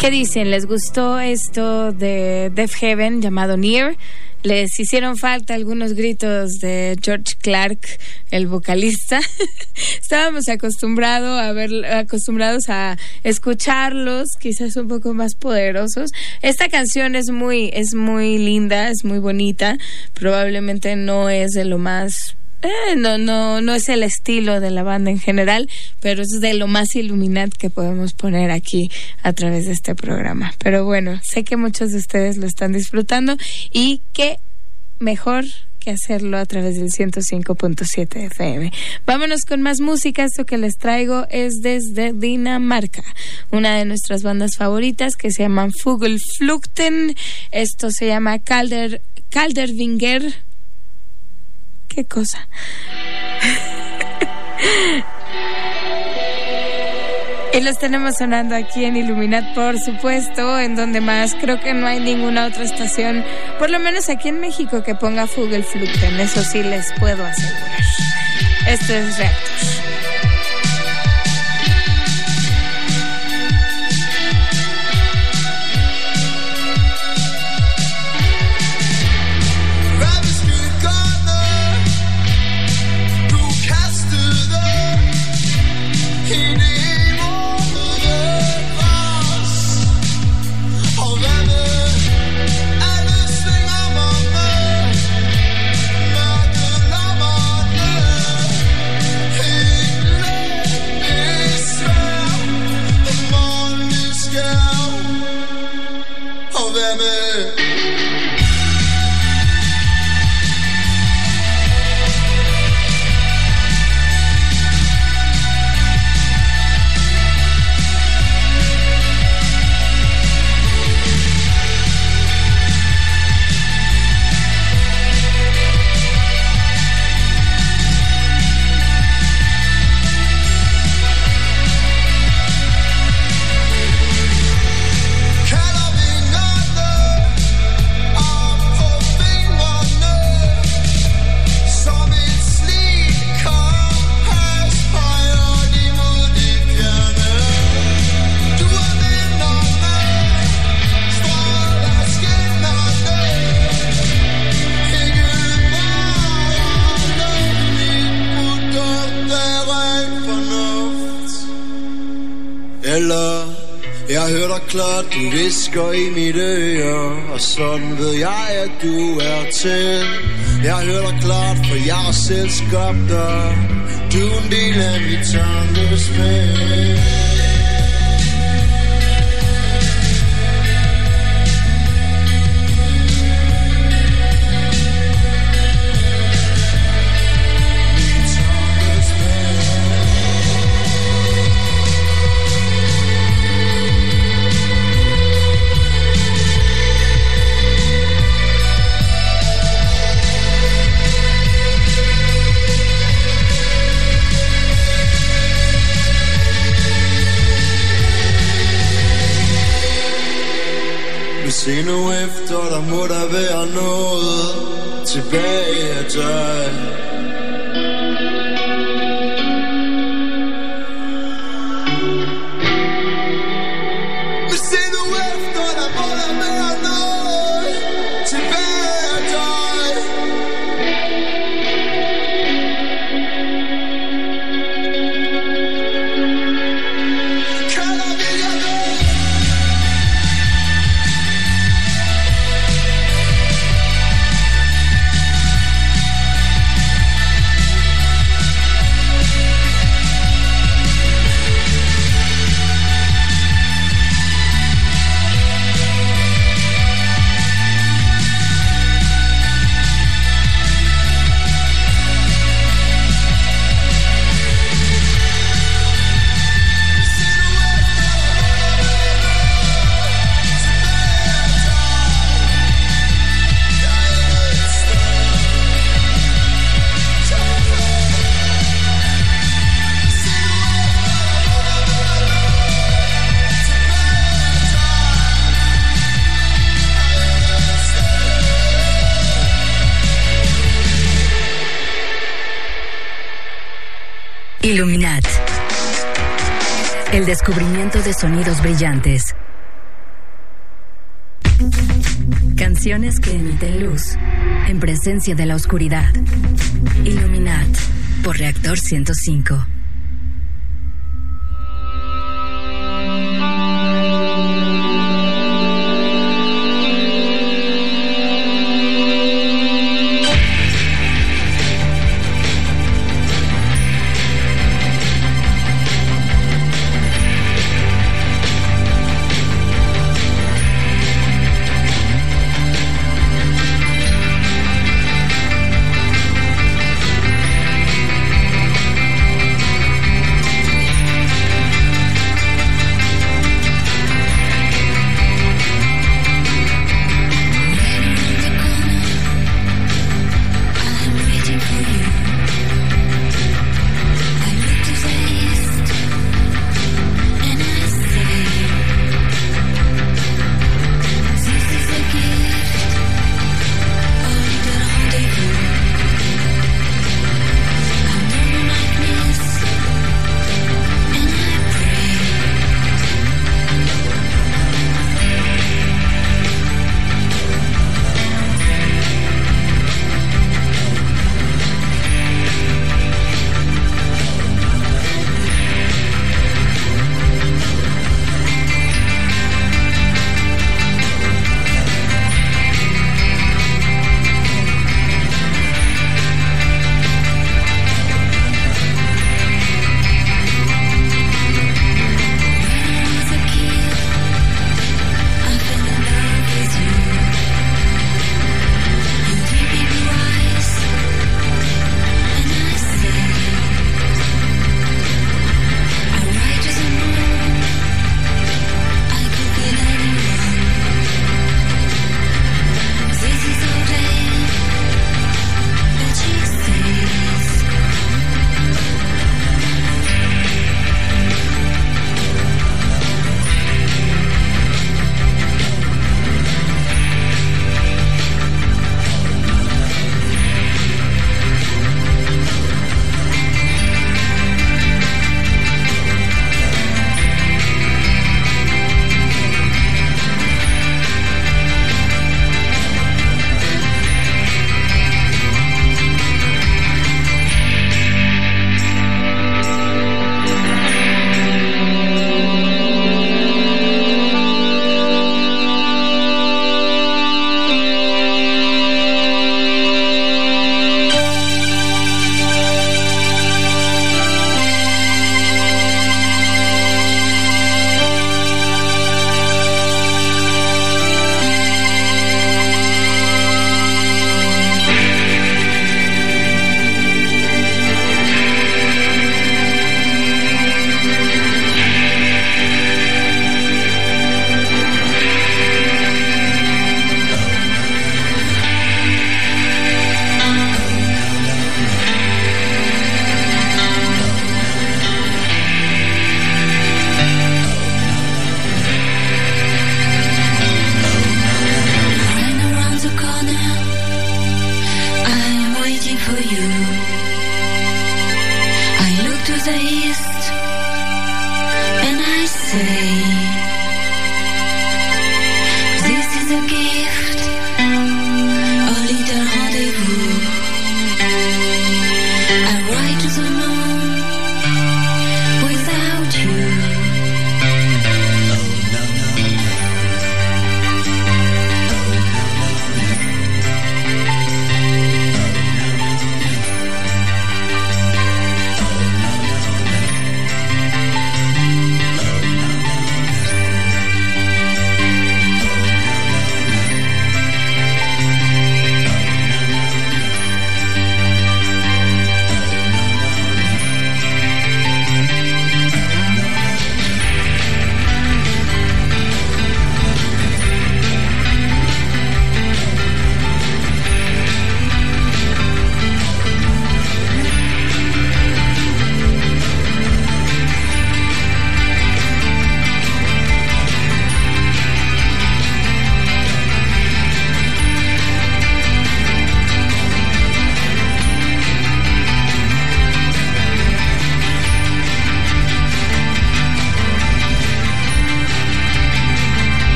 ¿Qué 0.00 0.10
dicen? 0.10 0.50
¿Les 0.50 0.64
gustó 0.64 1.20
esto 1.20 1.92
de 1.92 2.50
Death 2.54 2.72
Heaven 2.72 3.20
llamado 3.20 3.58
Near? 3.58 3.98
les 4.42 4.78
hicieron 4.80 5.16
falta 5.16 5.54
algunos 5.54 5.92
gritos 5.92 6.52
de 6.60 6.96
George 7.02 7.34
Clark, 7.40 7.80
el 8.30 8.46
vocalista. 8.46 9.20
Estábamos 10.00 10.48
acostumbrado 10.48 11.38
a 11.38 11.98
acostumbrados 11.98 12.68
a 12.68 12.96
escucharlos, 13.22 14.28
quizás 14.38 14.76
un 14.76 14.88
poco 14.88 15.12
más 15.14 15.34
poderosos. 15.34 16.10
Esta 16.42 16.68
canción 16.68 17.16
es 17.16 17.30
muy, 17.30 17.70
es 17.74 17.94
muy 17.94 18.38
linda, 18.38 18.88
es 18.88 19.04
muy 19.04 19.18
bonita. 19.18 19.76
Probablemente 20.14 20.96
no 20.96 21.28
es 21.28 21.50
de 21.50 21.64
lo 21.64 21.78
más 21.78 22.36
eh, 22.62 22.96
no, 22.96 23.16
no, 23.16 23.60
no 23.62 23.74
es 23.74 23.88
el 23.88 24.02
estilo 24.02 24.60
de 24.60 24.70
la 24.70 24.82
banda 24.82 25.10
en 25.10 25.18
general, 25.18 25.68
pero 26.00 26.22
es 26.22 26.28
de 26.40 26.54
lo 26.54 26.66
más 26.66 26.94
iluminat 26.94 27.50
que 27.52 27.70
podemos 27.70 28.12
poner 28.12 28.50
aquí 28.50 28.90
a 29.22 29.32
través 29.32 29.66
de 29.66 29.72
este 29.72 29.94
programa. 29.94 30.52
Pero 30.58 30.84
bueno, 30.84 31.20
sé 31.22 31.44
que 31.44 31.56
muchos 31.56 31.92
de 31.92 31.98
ustedes 31.98 32.36
lo 32.36 32.46
están 32.46 32.72
disfrutando 32.72 33.36
y 33.72 34.02
qué 34.12 34.38
mejor 34.98 35.46
que 35.78 35.90
hacerlo 35.90 36.36
a 36.36 36.44
través 36.44 36.76
del 36.76 36.90
105.7 36.90 38.26
FM. 38.26 38.70
Vámonos 39.06 39.40
con 39.48 39.62
más 39.62 39.80
música. 39.80 40.24
Esto 40.24 40.44
que 40.44 40.58
les 40.58 40.76
traigo 40.76 41.26
es 41.30 41.62
desde 41.62 42.12
Dinamarca, 42.12 43.02
una 43.50 43.74
de 43.76 43.86
nuestras 43.86 44.22
bandas 44.22 44.56
favoritas 44.58 45.16
que 45.16 45.30
se 45.30 45.44
llaman 45.44 45.72
Fugelflugten. 45.72 47.16
Esto 47.50 47.90
se 47.90 48.08
llama 48.08 48.38
Calder, 48.38 49.00
Caldervinger 49.30 50.49
qué 51.94 52.06
cosa. 52.06 52.48
Y 57.52 57.60
los 57.62 57.78
tenemos 57.78 58.16
sonando 58.16 58.54
aquí 58.54 58.84
en 58.84 58.96
Iluminat, 58.96 59.54
por 59.54 59.76
supuesto, 59.80 60.60
en 60.60 60.76
donde 60.76 61.00
más 61.00 61.34
creo 61.34 61.58
que 61.58 61.74
no 61.74 61.88
hay 61.88 61.98
ninguna 61.98 62.46
otra 62.46 62.62
estación, 62.62 63.24
por 63.58 63.70
lo 63.70 63.80
menos 63.80 64.08
aquí 64.08 64.28
en 64.28 64.38
México, 64.38 64.84
que 64.84 64.94
ponga 64.94 65.26
Fugelfluten, 65.26 66.20
eso 66.20 66.44
sí 66.44 66.62
les 66.62 66.92
puedo 67.00 67.24
asegurar. 67.24 67.80
Esto 68.68 68.94
es 68.94 69.18
Reactor. 69.18 69.89
Klart, 165.20 165.32
du 165.32 165.36
visker 165.36 165.92
i 165.92 166.10
mit 166.14 166.36
øre 166.36 167.32
Og 167.32 167.40
sådan 167.40 167.98
ved 167.98 168.12
jeg, 168.12 168.46
at 168.64 168.70
du 168.82 169.18
er 169.18 169.50
til. 169.52 170.04
Jeg 170.64 170.76
hører 170.76 171.10
dig 171.10 171.20
klart, 171.20 171.56
for 171.56 171.86
jeg 171.86 171.94
har 171.94 172.12
selv 172.12 172.50
skabt 172.50 173.08
dig 173.08 173.58
Du 174.12 174.18
er 174.18 174.42
en 174.42 174.50
del 174.50 174.82
af 174.82 175.00
mit 175.00 175.26
tankespil 175.32 176.99
better. 215.30 216.89
brillantes. 298.62 299.34
Canciones 302.56 303.20
que 303.20 303.32
emiten 303.32 303.86
luz 303.86 304.16
en 304.68 304.80
presencia 304.80 305.34
de 305.34 305.46
la 305.46 305.56
oscuridad. 305.56 306.12
Iluminat 307.04 307.68
por 308.22 308.38
Reactor 308.38 308.78
105. 308.78 309.79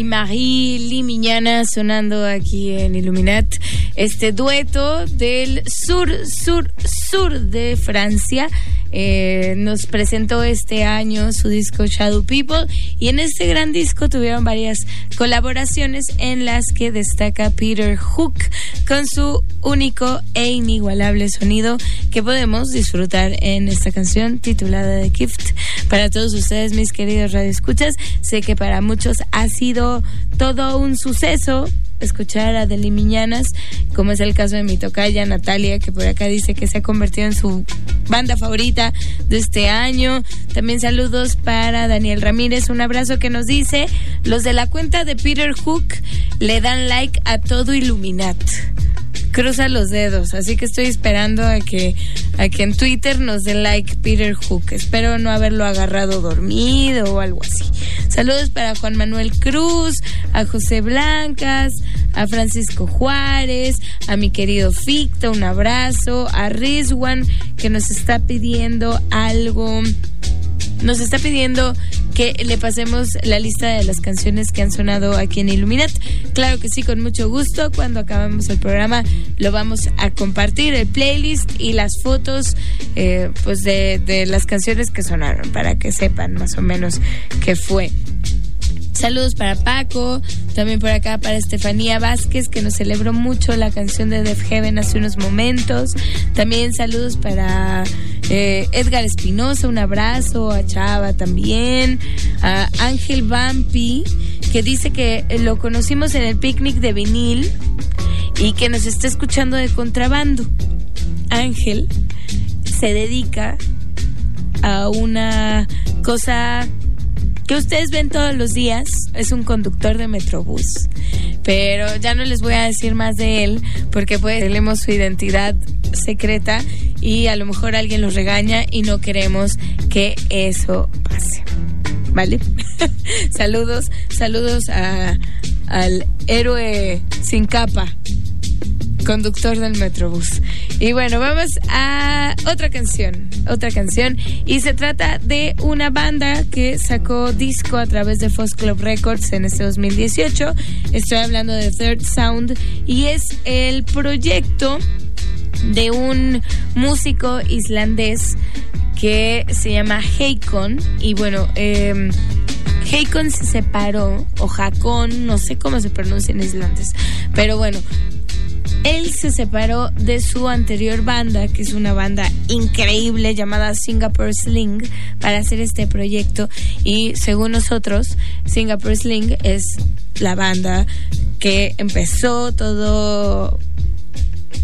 Y 0.00 0.04
Marie 0.04 0.78
Limiñanas 0.78 1.72
sonando 1.74 2.24
aquí 2.24 2.70
en 2.70 2.94
Illuminat. 2.94 3.46
Este 3.96 4.32
dueto 4.32 5.04
del 5.06 5.62
sur, 5.66 6.08
sur, 6.26 6.70
sur 7.10 7.38
de 7.38 7.76
Francia. 7.76 8.48
Eh, 8.92 9.54
nos 9.56 9.86
presentó 9.86 10.42
este 10.42 10.84
año 10.84 11.32
su 11.32 11.48
disco 11.48 11.86
Shadow 11.86 12.24
People 12.24 12.66
y 12.98 13.08
en 13.08 13.18
este 13.20 13.46
gran 13.46 13.72
disco 13.72 14.08
tuvieron 14.08 14.44
varias 14.44 14.78
colaboraciones 15.16 16.06
en 16.18 16.44
las 16.44 16.66
que 16.74 16.90
destaca 16.90 17.50
Peter 17.50 17.96
Hook 17.96 18.34
con 18.88 19.06
su 19.06 19.44
único 19.62 20.20
e 20.34 20.50
inigualable 20.50 21.28
sonido 21.28 21.78
que 22.10 22.22
podemos 22.22 22.70
disfrutar 22.70 23.32
en 23.40 23.68
esta 23.68 23.92
canción 23.92 24.38
titulada 24.38 25.00
The 25.02 25.10
Gift. 25.10 25.52
Para 25.88 26.10
todos 26.10 26.34
ustedes, 26.34 26.72
mis 26.72 26.92
queridos 26.92 27.32
radioescuchas, 27.32 27.94
sé 28.20 28.40
que 28.40 28.56
para 28.56 28.80
muchos 28.80 29.18
ha 29.30 29.48
sido 29.48 30.02
todo 30.36 30.78
un 30.78 30.96
suceso 30.96 31.68
escuchar 32.00 32.56
a 32.56 32.66
Deli 32.66 32.90
Miñanas, 32.90 33.48
como 33.94 34.12
es 34.12 34.20
el 34.20 34.34
caso 34.34 34.56
de 34.56 34.62
mi 34.62 34.76
tocaya 34.76 35.24
Natalia, 35.26 35.78
que 35.78 35.92
por 35.92 36.06
acá 36.06 36.26
dice 36.26 36.54
que 36.54 36.66
se 36.66 36.78
ha 36.78 36.82
convertido 36.82 37.26
en 37.26 37.34
su 37.34 37.64
banda 38.08 38.36
favorita 38.36 38.92
de 39.28 39.38
este 39.38 39.68
año. 39.68 40.22
También 40.52 40.80
saludos 40.80 41.36
para 41.36 41.88
Daniel 41.88 42.20
Ramírez, 42.20 42.70
un 42.70 42.80
abrazo 42.80 43.18
que 43.18 43.30
nos 43.30 43.46
dice, 43.46 43.86
los 44.24 44.42
de 44.42 44.52
la 44.52 44.66
cuenta 44.66 45.04
de 45.04 45.16
Peter 45.16 45.52
Hook 45.52 45.94
le 46.38 46.60
dan 46.60 46.88
like 46.88 47.20
a 47.24 47.38
todo 47.38 47.74
Illuminat 47.74 48.36
cruza 49.32 49.68
los 49.68 49.90
dedos. 49.90 50.34
Así 50.34 50.56
que 50.56 50.64
estoy 50.64 50.86
esperando 50.86 51.46
a 51.46 51.60
que, 51.60 51.94
a 52.38 52.48
que 52.48 52.62
en 52.62 52.76
Twitter 52.76 53.18
nos 53.20 53.42
dé 53.42 53.54
like 53.54 53.96
Peter 53.96 54.34
Hook. 54.34 54.72
Espero 54.72 55.18
no 55.18 55.30
haberlo 55.30 55.64
agarrado 55.64 56.20
dormido 56.20 57.14
o 57.14 57.20
algo 57.20 57.42
así. 57.42 57.64
Saludos 58.08 58.50
para 58.50 58.74
Juan 58.74 58.96
Manuel 58.96 59.32
Cruz, 59.32 59.94
a 60.32 60.44
José 60.44 60.80
Blancas, 60.80 61.72
a 62.12 62.26
Francisco 62.26 62.86
Juárez, 62.86 63.76
a 64.08 64.16
mi 64.16 64.30
querido 64.30 64.72
Ficta, 64.72 65.30
un 65.30 65.42
abrazo, 65.42 66.28
a 66.32 66.48
Rizwan 66.48 67.26
que 67.56 67.70
nos 67.70 67.90
está 67.90 68.18
pidiendo 68.18 69.00
algo 69.10 69.82
nos 70.82 71.00
está 71.00 71.18
pidiendo 71.18 71.74
que 72.14 72.32
le 72.44 72.58
pasemos 72.58 73.08
la 73.22 73.38
lista 73.38 73.68
de 73.68 73.84
las 73.84 74.00
canciones 74.00 74.50
que 74.52 74.62
han 74.62 74.72
sonado 74.72 75.16
aquí 75.16 75.40
en 75.40 75.48
Illuminat. 75.48 75.90
Claro 76.34 76.58
que 76.58 76.68
sí, 76.68 76.82
con 76.82 77.00
mucho 77.00 77.28
gusto. 77.28 77.70
Cuando 77.72 78.00
acabamos 78.00 78.48
el 78.48 78.58
programa 78.58 79.04
lo 79.36 79.52
vamos 79.52 79.88
a 79.96 80.10
compartir, 80.10 80.74
el 80.74 80.86
playlist 80.86 81.58
y 81.58 81.72
las 81.72 81.92
fotos 82.02 82.56
eh, 82.96 83.30
pues 83.44 83.60
de, 83.62 84.00
de 84.04 84.26
las 84.26 84.46
canciones 84.46 84.90
que 84.90 85.02
sonaron 85.02 85.50
para 85.50 85.78
que 85.78 85.92
sepan 85.92 86.34
más 86.34 86.56
o 86.56 86.62
menos 86.62 87.00
qué 87.44 87.56
fue. 87.56 87.90
Saludos 89.00 89.34
para 89.34 89.56
Paco, 89.56 90.20
también 90.54 90.78
por 90.78 90.90
acá 90.90 91.16
para 91.16 91.36
Estefanía 91.36 91.98
Vázquez, 91.98 92.50
que 92.50 92.60
nos 92.60 92.74
celebró 92.74 93.14
mucho 93.14 93.56
la 93.56 93.70
canción 93.70 94.10
de 94.10 94.22
Def 94.22 94.42
Heaven 94.42 94.78
hace 94.78 94.98
unos 94.98 95.16
momentos. 95.16 95.92
También 96.34 96.74
saludos 96.74 97.16
para 97.16 97.84
eh, 98.28 98.68
Edgar 98.72 99.02
Espinosa, 99.02 99.68
un 99.68 99.78
abrazo, 99.78 100.50
a 100.50 100.66
Chava 100.66 101.14
también, 101.14 101.98
a 102.42 102.68
Ángel 102.80 103.22
Vampi, 103.22 104.04
que 104.52 104.62
dice 104.62 104.90
que 104.90 105.24
lo 105.40 105.58
conocimos 105.58 106.14
en 106.14 106.22
el 106.24 106.36
picnic 106.36 106.76
de 106.76 106.92
vinil 106.92 107.50
y 108.38 108.52
que 108.52 108.68
nos 108.68 108.84
está 108.84 109.06
escuchando 109.06 109.56
de 109.56 109.70
contrabando. 109.70 110.44
Ángel 111.30 111.88
se 112.64 112.92
dedica 112.92 113.56
a 114.60 114.90
una 114.90 115.66
cosa 116.04 116.68
que 117.50 117.56
ustedes 117.56 117.90
ven 117.90 118.10
todos 118.10 118.32
los 118.36 118.52
días, 118.52 118.86
es 119.12 119.32
un 119.32 119.42
conductor 119.42 119.98
de 119.98 120.06
Metrobús. 120.06 120.88
Pero 121.42 121.96
ya 121.96 122.14
no 122.14 122.22
les 122.22 122.42
voy 122.42 122.52
a 122.52 122.62
decir 122.62 122.94
más 122.94 123.16
de 123.16 123.42
él 123.42 123.60
porque 123.90 124.20
pues 124.20 124.38
tenemos 124.38 124.78
su 124.78 124.92
identidad 124.92 125.56
secreta 125.92 126.62
y 127.00 127.26
a 127.26 127.34
lo 127.34 127.46
mejor 127.46 127.74
alguien 127.74 128.02
los 128.02 128.14
regaña 128.14 128.64
y 128.70 128.82
no 128.82 129.00
queremos 129.00 129.58
que 129.88 130.14
eso 130.28 130.88
pase. 131.02 131.42
¿Vale? 132.12 132.38
saludos, 133.36 133.90
saludos 134.10 134.68
al 134.68 136.06
héroe 136.28 137.02
sin 137.20 137.46
capa 137.46 137.96
conductor 139.04 139.58
del 139.58 139.76
Metrobús. 139.78 140.42
Y 140.78 140.92
bueno, 140.92 141.20
vamos 141.20 141.48
a 141.68 142.34
otra 142.46 142.70
canción, 142.70 143.28
otra 143.48 143.70
canción. 143.70 144.16
Y 144.46 144.60
se 144.60 144.74
trata 144.74 145.18
de 145.18 145.54
una 145.62 145.90
banda 145.90 146.44
que 146.50 146.78
sacó 146.78 147.32
disco 147.32 147.76
a 147.76 147.86
través 147.86 148.18
de 148.18 148.30
Fox 148.30 148.54
Club 148.54 148.80
Records 148.80 149.32
en 149.32 149.44
este 149.44 149.64
2018. 149.64 150.54
Estoy 150.92 151.18
hablando 151.18 151.52
de 151.52 151.70
Third 151.70 152.02
Sound 152.02 152.58
y 152.86 153.06
es 153.06 153.22
el 153.44 153.84
proyecto 153.84 154.78
de 155.72 155.90
un 155.90 156.42
músico 156.74 157.40
islandés 157.48 158.36
que 159.00 159.46
se 159.50 159.72
llama 159.72 160.00
Heikon. 160.18 160.78
Y 161.00 161.14
bueno, 161.14 161.48
eh, 161.54 162.10
Heikon 162.90 163.30
se 163.30 163.44
separó, 163.46 164.26
o 164.38 164.50
Hakon, 164.50 165.26
no 165.26 165.38
sé 165.38 165.56
cómo 165.56 165.80
se 165.80 165.90
pronuncia 165.90 166.32
en 166.32 166.40
islandés, 166.40 166.92
pero 167.34 167.56
bueno, 167.56 167.78
él 168.84 169.12
se 169.12 169.30
separó 169.30 169.90
de 169.90 170.20
su 170.20 170.48
anterior 170.48 171.02
banda, 171.02 171.48
que 171.48 171.62
es 171.62 171.72
una 171.72 171.92
banda 171.92 172.30
increíble 172.48 173.34
llamada 173.34 173.74
Singapore 173.74 174.32
Sling, 174.32 174.82
para 175.20 175.38
hacer 175.38 175.60
este 175.60 175.86
proyecto. 175.86 176.48
Y 176.84 177.14
según 177.16 177.52
nosotros, 177.52 178.16
Singapore 178.46 178.96
Sling 178.96 179.36
es 179.42 179.64
la 180.18 180.34
banda 180.34 180.86
que 181.38 181.74
empezó 181.78 182.52
todo 182.52 183.58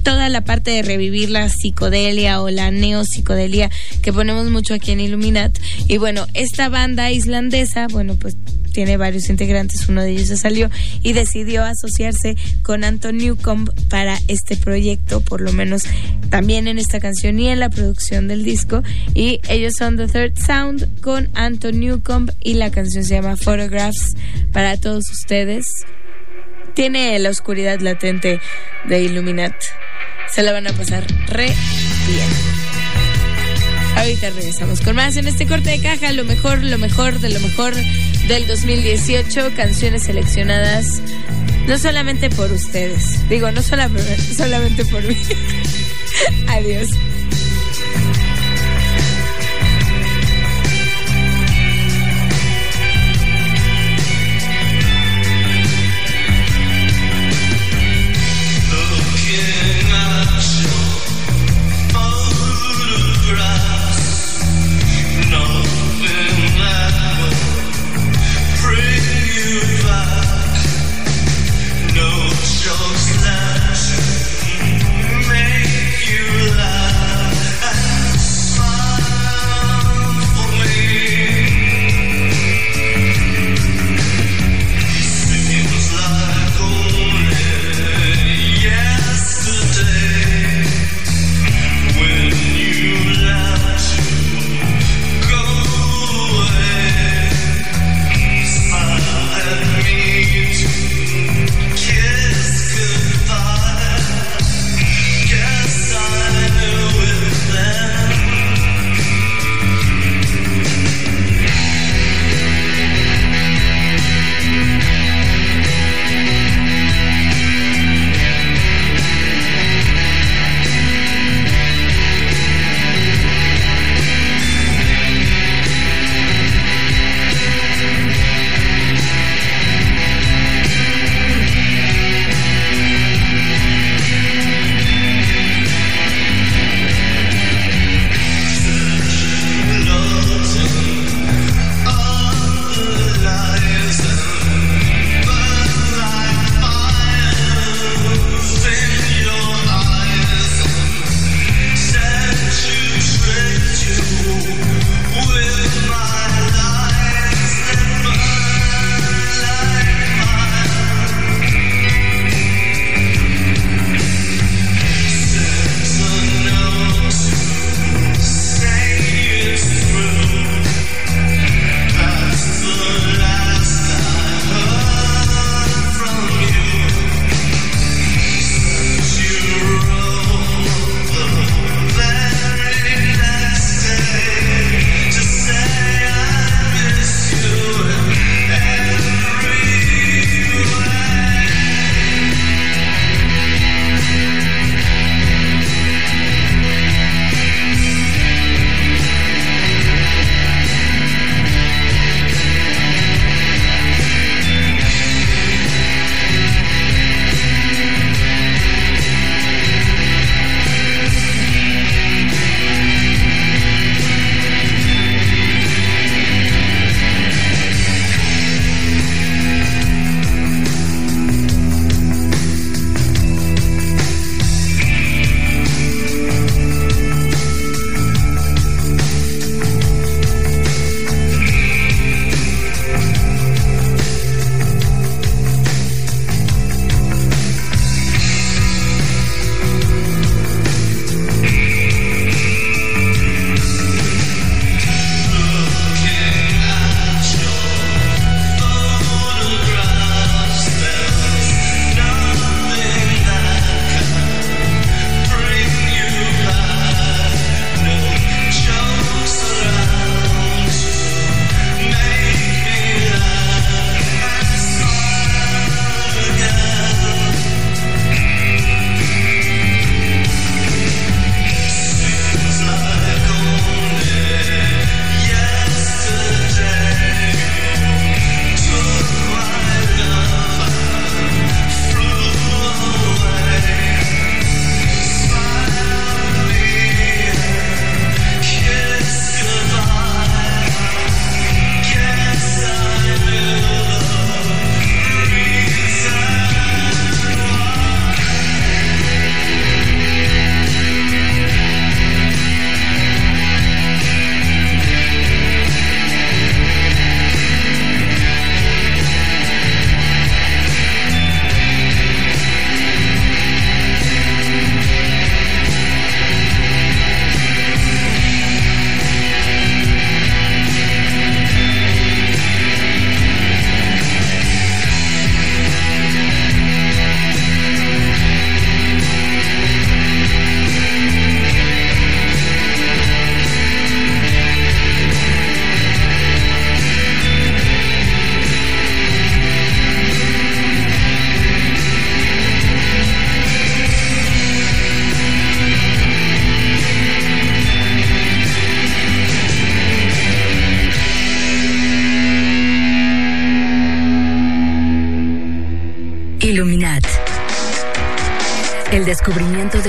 toda 0.03 0.29
la 0.29 0.43
parte 0.43 0.71
de 0.71 0.83
revivir 0.83 1.31
la 1.31 1.49
psicodelia 1.49 2.41
o 2.41 2.49
la 2.49 2.71
neopsicodelia 2.71 3.71
que 4.03 4.13
ponemos 4.13 4.49
mucho 4.51 4.75
aquí 4.75 4.93
en 4.93 5.01
Illuminat. 5.01 5.59
Y 5.89 5.99
bueno, 5.99 6.27
esta 6.35 6.69
banda 6.69 7.11
islandesa, 7.11 7.89
bueno, 7.89 8.15
pues 8.15 8.37
tiene 8.77 8.99
varios 8.99 9.31
integrantes, 9.31 9.89
uno 9.89 10.03
de 10.03 10.11
ellos 10.11 10.29
se 10.29 10.37
salió 10.37 10.69
y 11.03 11.15
decidió 11.15 11.65
asociarse 11.65 12.37
con 12.61 12.85
Anton 12.85 13.17
Newcomb 13.17 13.71
para 13.89 14.19
este 14.29 14.55
proyecto, 14.55 15.23
por 15.23 15.41
lo 15.41 15.51
menos 15.55 15.85
también 16.29 16.69
en 16.69 16.79
esta 16.79 17.01
canción 17.01 17.41
y 17.41 17.49
en 17.49 17.59
la 17.59 17.71
producción 17.71 18.29
del 18.29 18.45
disco. 18.45 18.83
Y 19.15 19.41
ellos 19.49 19.73
son 19.79 19.97
The 19.97 20.09
Third 20.09 20.39
Sound 20.39 21.01
con 21.01 21.31
Anton 21.33 21.81
Newcomb 21.81 22.31
y 22.43 22.53
la 22.53 22.71
canción 22.71 23.03
se 23.03 23.15
llama 23.15 23.39
Photographs 23.39 24.15
para 24.53 24.77
todos 24.77 25.11
ustedes. 25.11 25.65
Tiene 26.75 27.19
la 27.19 27.31
oscuridad 27.31 27.81
latente 27.81 28.41
de 28.87 29.03
Illuminat. 29.03 29.55
Se 30.31 30.43
la 30.43 30.53
van 30.53 30.67
a 30.67 30.73
pasar 30.75 31.07
re 31.29 31.47
bien. 31.47 32.67
Ahorita 33.97 34.29
regresamos 34.29 34.83
con 34.83 34.95
más 34.95 35.17
en 35.17 35.27
este 35.27 35.47
corte 35.47 35.71
de 35.71 35.81
caja, 35.81 36.13
lo 36.13 36.25
mejor, 36.25 36.63
lo 36.63 36.77
mejor 36.77 37.19
de 37.19 37.31
lo 37.31 37.41
mejor 37.41 37.73
del 38.29 38.47
2018, 38.47 39.53
canciones 39.55 40.05
seleccionadas 40.05 41.01
no 41.67 41.79
solamente 41.79 42.31
por 42.31 42.51
ustedes, 42.53 43.29
digo, 43.29 43.51
no 43.51 43.63
solamente 44.37 44.85
por 44.85 45.03
mí. 45.03 45.17
Adiós. 46.49 46.89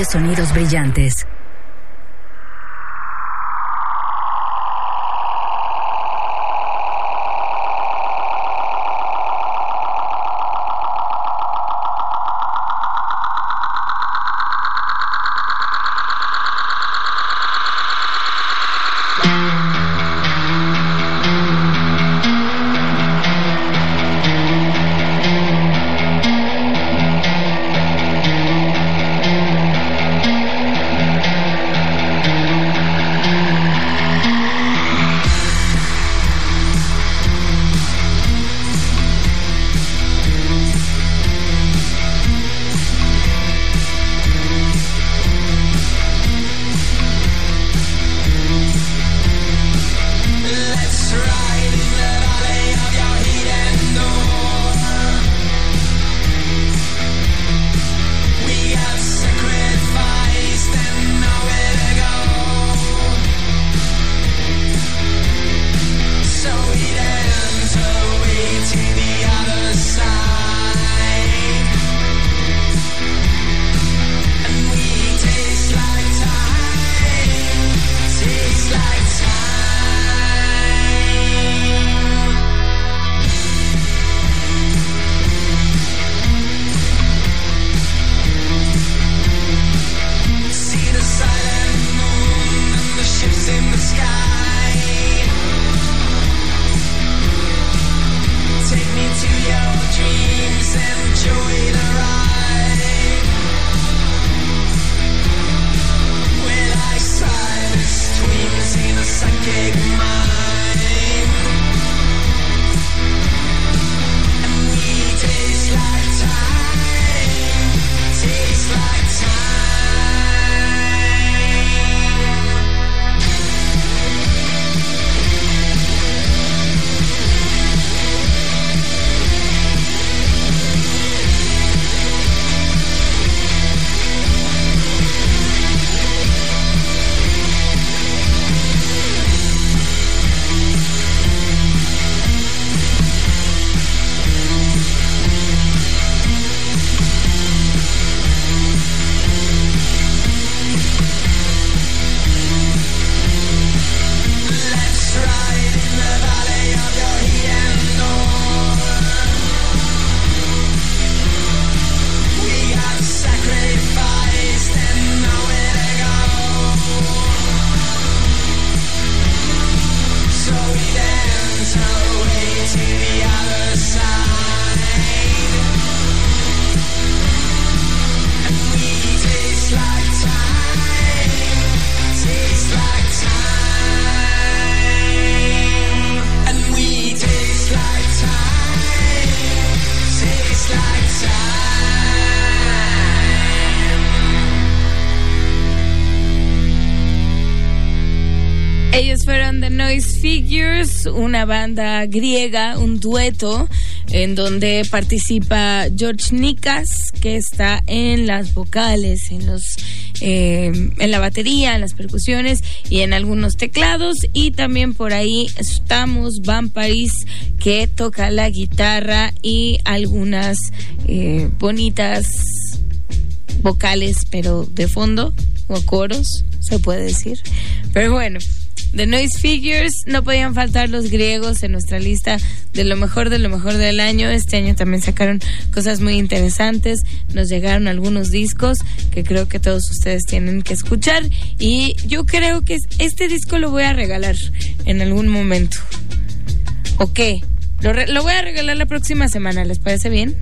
Sonidos 0.04 0.52
brillantes. 0.52 1.26
Una 201.18 201.44
banda 201.44 202.06
griega, 202.06 202.78
un 202.78 203.00
dueto 203.00 203.68
en 204.10 204.34
donde 204.34 204.86
participa 204.90 205.86
George 205.94 206.34
Nikas, 206.34 206.88
que 207.20 207.36
está 207.36 207.82
en 207.86 208.26
las 208.26 208.54
vocales, 208.54 209.30
en 209.30 209.46
los 209.46 209.62
eh, 210.20 210.72
en 210.98 211.10
la 211.10 211.18
batería, 211.18 211.74
en 211.74 211.80
las 211.80 211.94
percusiones 211.94 212.60
y 212.88 213.00
en 213.00 213.12
algunos 213.12 213.56
teclados. 213.56 214.16
Y 214.32 214.52
también 214.52 214.94
por 214.94 215.12
ahí 215.12 215.48
estamos 215.58 216.40
Vampires, 216.44 217.12
que 217.60 217.86
toca 217.86 218.30
la 218.30 218.48
guitarra 218.48 219.32
y 219.42 219.78
algunas 219.84 220.56
eh, 221.06 221.48
bonitas 221.58 222.26
vocales, 223.62 224.26
pero 224.30 224.64
de 224.64 224.88
fondo, 224.88 225.34
o 225.66 225.80
coros, 225.82 226.44
se 226.60 226.78
puede 226.78 227.04
decir. 227.04 227.38
Pero 227.92 228.12
bueno, 228.12 228.38
The 228.94 229.06
Noise 229.06 229.38
Figures, 229.38 229.92
no 230.06 230.24
podían 230.24 230.54
faltar 230.54 230.88
los 230.88 231.10
griegos 231.10 231.62
en 231.62 231.72
nuestra 231.72 231.98
lista 231.98 232.38
de 232.72 232.84
lo 232.84 232.96
mejor 232.96 233.28
de 233.28 233.38
lo 233.38 233.48
mejor 233.48 233.74
del 233.74 234.00
año. 234.00 234.30
Este 234.30 234.56
año 234.56 234.74
también 234.74 235.02
sacaron 235.02 235.40
cosas 235.72 236.00
muy 236.00 236.14
interesantes. 236.14 237.00
Nos 237.34 237.48
llegaron 237.48 237.86
algunos 237.86 238.30
discos 238.30 238.78
que 239.10 239.24
creo 239.24 239.48
que 239.48 239.60
todos 239.60 239.90
ustedes 239.90 240.24
tienen 240.24 240.62
que 240.62 240.74
escuchar. 240.74 241.22
Y 241.58 241.96
yo 242.06 242.24
creo 242.24 242.62
que 242.62 242.78
este 242.98 243.28
disco 243.28 243.58
lo 243.58 243.70
voy 243.70 243.82
a 243.82 243.92
regalar 243.92 244.36
en 244.84 245.02
algún 245.02 245.28
momento. 245.28 245.78
¿O 246.96 247.12
qué? 247.12 247.42
Lo, 247.80 247.92
lo, 247.92 248.22
voy 248.22 248.32
a 248.32 248.42
regalar 248.42 248.76
la 248.76 248.86
próxima 248.86 249.28
semana, 249.28 249.64
¿les 249.64 249.78
parece 249.78 250.08
bien? 250.08 250.36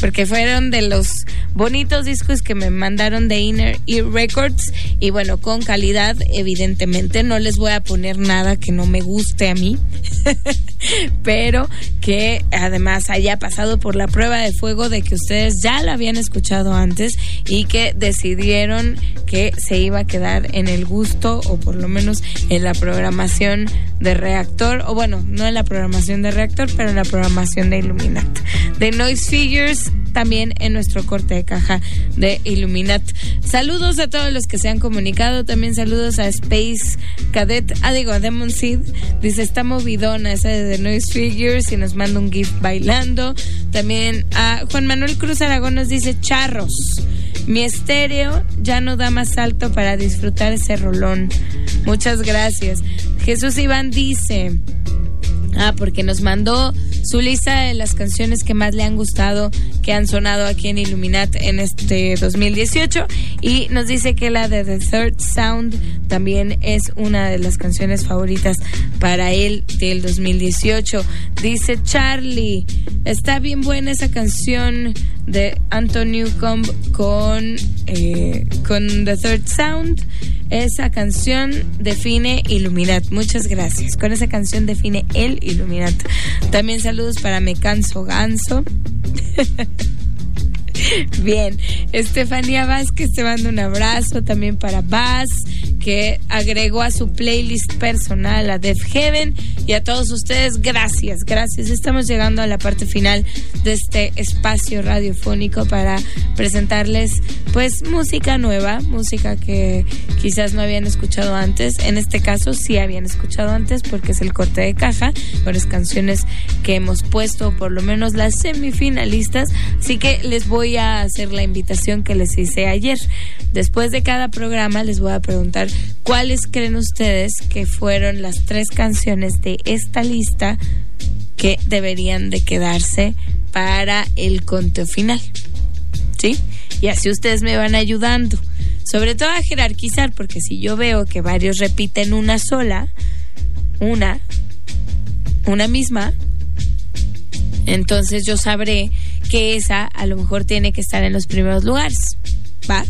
Porque 0.00 0.26
fueron 0.26 0.70
de 0.70 0.82
los 0.82 1.08
bonitos 1.54 2.04
discos 2.04 2.42
que 2.42 2.54
me 2.54 2.68
mandaron 2.70 3.28
de 3.28 3.40
Inner 3.40 3.80
Ear 3.86 4.10
Records 4.10 4.72
y 5.00 5.10
bueno, 5.10 5.38
con 5.38 5.62
calidad, 5.62 6.16
evidentemente. 6.32 7.22
No 7.22 7.38
les 7.38 7.56
voy 7.56 7.72
a 7.72 7.80
poner 7.80 8.18
nada 8.18 8.56
que 8.56 8.72
no 8.72 8.86
me 8.86 9.00
guste 9.00 9.48
a 9.48 9.54
mí, 9.54 9.78
pero 11.22 11.68
que 12.00 12.44
además 12.52 13.08
haya 13.08 13.38
pasado 13.38 13.78
por 13.78 13.96
la 13.96 14.06
prueba 14.06 14.38
de 14.38 14.52
fuego 14.52 14.88
de 14.88 15.02
que 15.02 15.14
ustedes 15.14 15.62
ya 15.62 15.82
la 15.82 15.94
habían 15.94 16.16
escuchado 16.16 16.74
antes 16.74 17.14
y 17.46 17.64
que 17.64 17.94
decidieron 17.96 18.96
que 19.26 19.52
se 19.56 19.78
iba 19.78 20.00
a 20.00 20.06
quedar 20.06 20.54
en 20.54 20.68
el 20.68 20.84
gusto 20.84 21.40
o 21.46 21.58
por 21.58 21.74
lo 21.74 21.88
menos 21.88 22.22
en 22.48 22.64
la 22.64 22.74
programación 22.74 23.66
de 24.00 24.14
reactor, 24.14 24.84
o 24.86 24.94
bueno, 24.94 25.24
no 25.26 25.46
en 25.46 25.54
la 25.54 25.64
programación 25.64 26.22
de 26.22 26.30
reactor, 26.30 26.68
pero 26.76 26.90
en 26.90 26.96
la 26.96 27.04
programación 27.04 27.70
de 27.70 27.78
Illuminat. 27.78 28.26
De 28.78 28.90
Noise 28.90 29.30
Figures, 29.30 29.92
también 30.12 30.52
en 30.60 30.72
nuestro 30.72 31.04
corte 31.04 31.34
de 31.34 31.44
caja 31.44 31.80
de 32.16 32.40
Illuminat. 32.44 33.02
Saludos 33.44 33.98
a 33.98 34.08
todos 34.08 34.32
los 34.32 34.46
que 34.46 34.58
se 34.58 34.68
han 34.68 34.78
comunicado, 34.78 35.44
también 35.44 35.74
saludos 35.74 36.18
a 36.18 36.28
Space 36.28 36.98
Cadet, 37.32 37.72
ah 37.82 37.92
digo, 37.92 38.12
a 38.12 38.20
Demon 38.20 38.50
Seed, 38.50 38.80
dice 39.20 39.42
está 39.42 39.64
movidona 39.64 40.32
esa 40.32 40.48
de 40.48 40.76
The 40.76 40.82
Noise 40.82 41.12
Figures 41.12 41.72
y 41.72 41.76
nos 41.76 41.94
manda 41.94 42.20
un 42.20 42.30
GIF 42.30 42.50
bailando. 42.60 43.34
También 43.70 44.26
a 44.34 44.64
Juan 44.70 44.86
Manuel 44.86 45.16
Cruz 45.16 45.40
Aragón 45.40 45.74
nos 45.74 45.88
dice 45.88 46.18
charros. 46.20 46.72
Mi 47.46 47.62
estéreo 47.62 48.44
ya 48.60 48.80
no 48.80 48.96
da 48.96 49.10
más 49.10 49.36
alto 49.38 49.72
para 49.72 49.96
disfrutar 49.96 50.52
ese 50.52 50.76
rolón. 50.76 51.28
Muchas 51.84 52.22
gracias. 52.22 52.80
Jesús 53.24 53.58
Iván 53.58 53.90
dice, 53.90 54.58
ah, 55.56 55.74
porque 55.76 56.02
nos 56.02 56.20
mandó 56.20 56.72
su 57.02 57.20
lista 57.20 57.62
de 57.62 57.74
las 57.74 57.94
canciones 57.94 58.42
que 58.44 58.54
más 58.54 58.74
le 58.74 58.82
han 58.82 58.96
gustado, 58.96 59.50
que 59.82 59.92
han 59.92 60.06
sonado 60.06 60.46
aquí 60.46 60.68
en 60.68 60.78
Illuminat 60.78 61.34
en 61.36 61.60
este 61.60 62.14
2018. 62.16 63.06
Y 63.40 63.68
nos 63.70 63.86
dice 63.86 64.14
que 64.14 64.30
la 64.30 64.48
de 64.48 64.64
The 64.64 64.78
Third 64.78 65.20
Sound 65.20 66.08
también 66.08 66.58
es 66.62 66.82
una 66.96 67.28
de 67.28 67.38
las 67.38 67.58
canciones 67.58 68.06
favoritas 68.06 68.56
para 68.98 69.32
él 69.32 69.64
del 69.78 70.02
2018. 70.02 71.04
Dice 71.42 71.78
Charlie, 71.82 72.66
está 73.04 73.38
bien 73.38 73.62
buena 73.62 73.90
esa 73.90 74.10
canción 74.10 74.94
de 75.26 75.58
Anton 75.70 76.12
Newcomb 76.12 76.66
con, 76.92 77.56
eh, 77.86 78.46
con 78.66 79.04
The 79.04 79.16
Third 79.16 79.46
Sound. 79.46 80.04
Esa 80.52 80.90
canción 80.90 81.50
define 81.78 82.42
Illuminat. 82.46 83.08
Muchas 83.10 83.46
gracias. 83.46 83.96
Con 83.96 84.12
esa 84.12 84.28
canción 84.28 84.66
define 84.66 85.06
el 85.14 85.42
Illuminat. 85.42 85.94
También 86.50 86.78
saludos 86.78 87.16
para 87.22 87.40
Me 87.40 87.54
Canso 87.54 88.04
Ganso. 88.04 88.62
Bien, 91.22 91.58
Estefanía 91.92 92.66
Vázquez 92.66 93.12
te 93.12 93.22
manda 93.22 93.48
un 93.48 93.58
abrazo 93.58 94.22
también 94.22 94.56
para 94.56 94.82
Vaz, 94.82 95.28
que 95.80 96.20
agregó 96.28 96.82
a 96.82 96.90
su 96.90 97.12
playlist 97.12 97.74
personal 97.74 98.50
a 98.50 98.58
Def 98.58 98.82
Heaven. 98.92 99.34
Y 99.66 99.74
a 99.74 99.84
todos 99.84 100.10
ustedes, 100.10 100.60
gracias, 100.60 101.20
gracias. 101.24 101.70
Estamos 101.70 102.06
llegando 102.06 102.42
a 102.42 102.46
la 102.46 102.58
parte 102.58 102.86
final 102.86 103.24
de 103.62 103.72
este 103.72 104.12
espacio 104.16 104.82
radiofónico 104.82 105.66
para 105.66 105.98
presentarles 106.36 107.12
pues 107.52 107.82
música 107.88 108.38
nueva, 108.38 108.80
música 108.80 109.36
que 109.36 109.86
quizás 110.20 110.54
no 110.54 110.62
habían 110.62 110.86
escuchado 110.86 111.34
antes. 111.34 111.78
En 111.80 111.96
este 111.96 112.20
caso 112.20 112.54
sí 112.54 112.78
habían 112.78 113.04
escuchado 113.04 113.50
antes 113.50 113.82
porque 113.82 114.12
es 114.12 114.20
el 114.20 114.32
corte 114.32 114.62
de 114.62 114.74
caja, 114.74 115.12
las 115.44 115.66
canciones 115.66 116.26
que 116.62 116.76
hemos 116.76 117.02
puesto, 117.02 117.52
por 117.56 117.70
lo 117.70 117.82
menos 117.82 118.14
las 118.14 118.34
semifinalistas. 118.40 119.50
Así 119.78 119.98
que 119.98 120.20
les 120.24 120.48
voy 120.48 120.71
a 120.76 121.02
hacer 121.02 121.32
la 121.32 121.42
invitación 121.42 122.02
que 122.02 122.14
les 122.14 122.36
hice 122.38 122.66
ayer. 122.66 122.98
Después 123.52 123.90
de 123.90 124.02
cada 124.02 124.28
programa 124.28 124.84
les 124.84 125.00
voy 125.00 125.12
a 125.12 125.20
preguntar 125.20 125.68
cuáles 126.02 126.46
creen 126.46 126.76
ustedes 126.76 127.32
que 127.48 127.66
fueron 127.66 128.22
las 128.22 128.44
tres 128.44 128.68
canciones 128.68 129.40
de 129.42 129.58
esta 129.64 130.02
lista 130.02 130.58
que 131.36 131.58
deberían 131.66 132.30
de 132.30 132.40
quedarse 132.40 133.14
para 133.52 134.06
el 134.16 134.44
conteo 134.44 134.86
final. 134.86 135.20
¿Sí? 136.18 136.38
Y 136.80 136.88
así 136.88 137.10
ustedes 137.10 137.42
me 137.42 137.56
van 137.56 137.74
ayudando. 137.74 138.38
Sobre 138.84 139.14
todo 139.14 139.30
a 139.30 139.42
jerarquizar, 139.42 140.12
porque 140.12 140.40
si 140.40 140.60
yo 140.60 140.76
veo 140.76 141.04
que 141.04 141.20
varios 141.20 141.58
repiten 141.58 142.12
una 142.12 142.38
sola, 142.38 142.88
una, 143.80 144.20
una 145.46 145.68
misma, 145.68 146.12
entonces 147.66 148.24
yo 148.24 148.36
sabré 148.36 148.90
que 149.32 149.56
esa 149.56 149.86
a 149.86 150.04
lo 150.04 150.18
mejor 150.18 150.44
tiene 150.44 150.74
que 150.74 150.82
estar 150.82 151.02
en 151.04 151.14
los 151.14 151.26
primeros 151.26 151.64
lugares. 151.64 152.18
¿Va? 152.70 152.84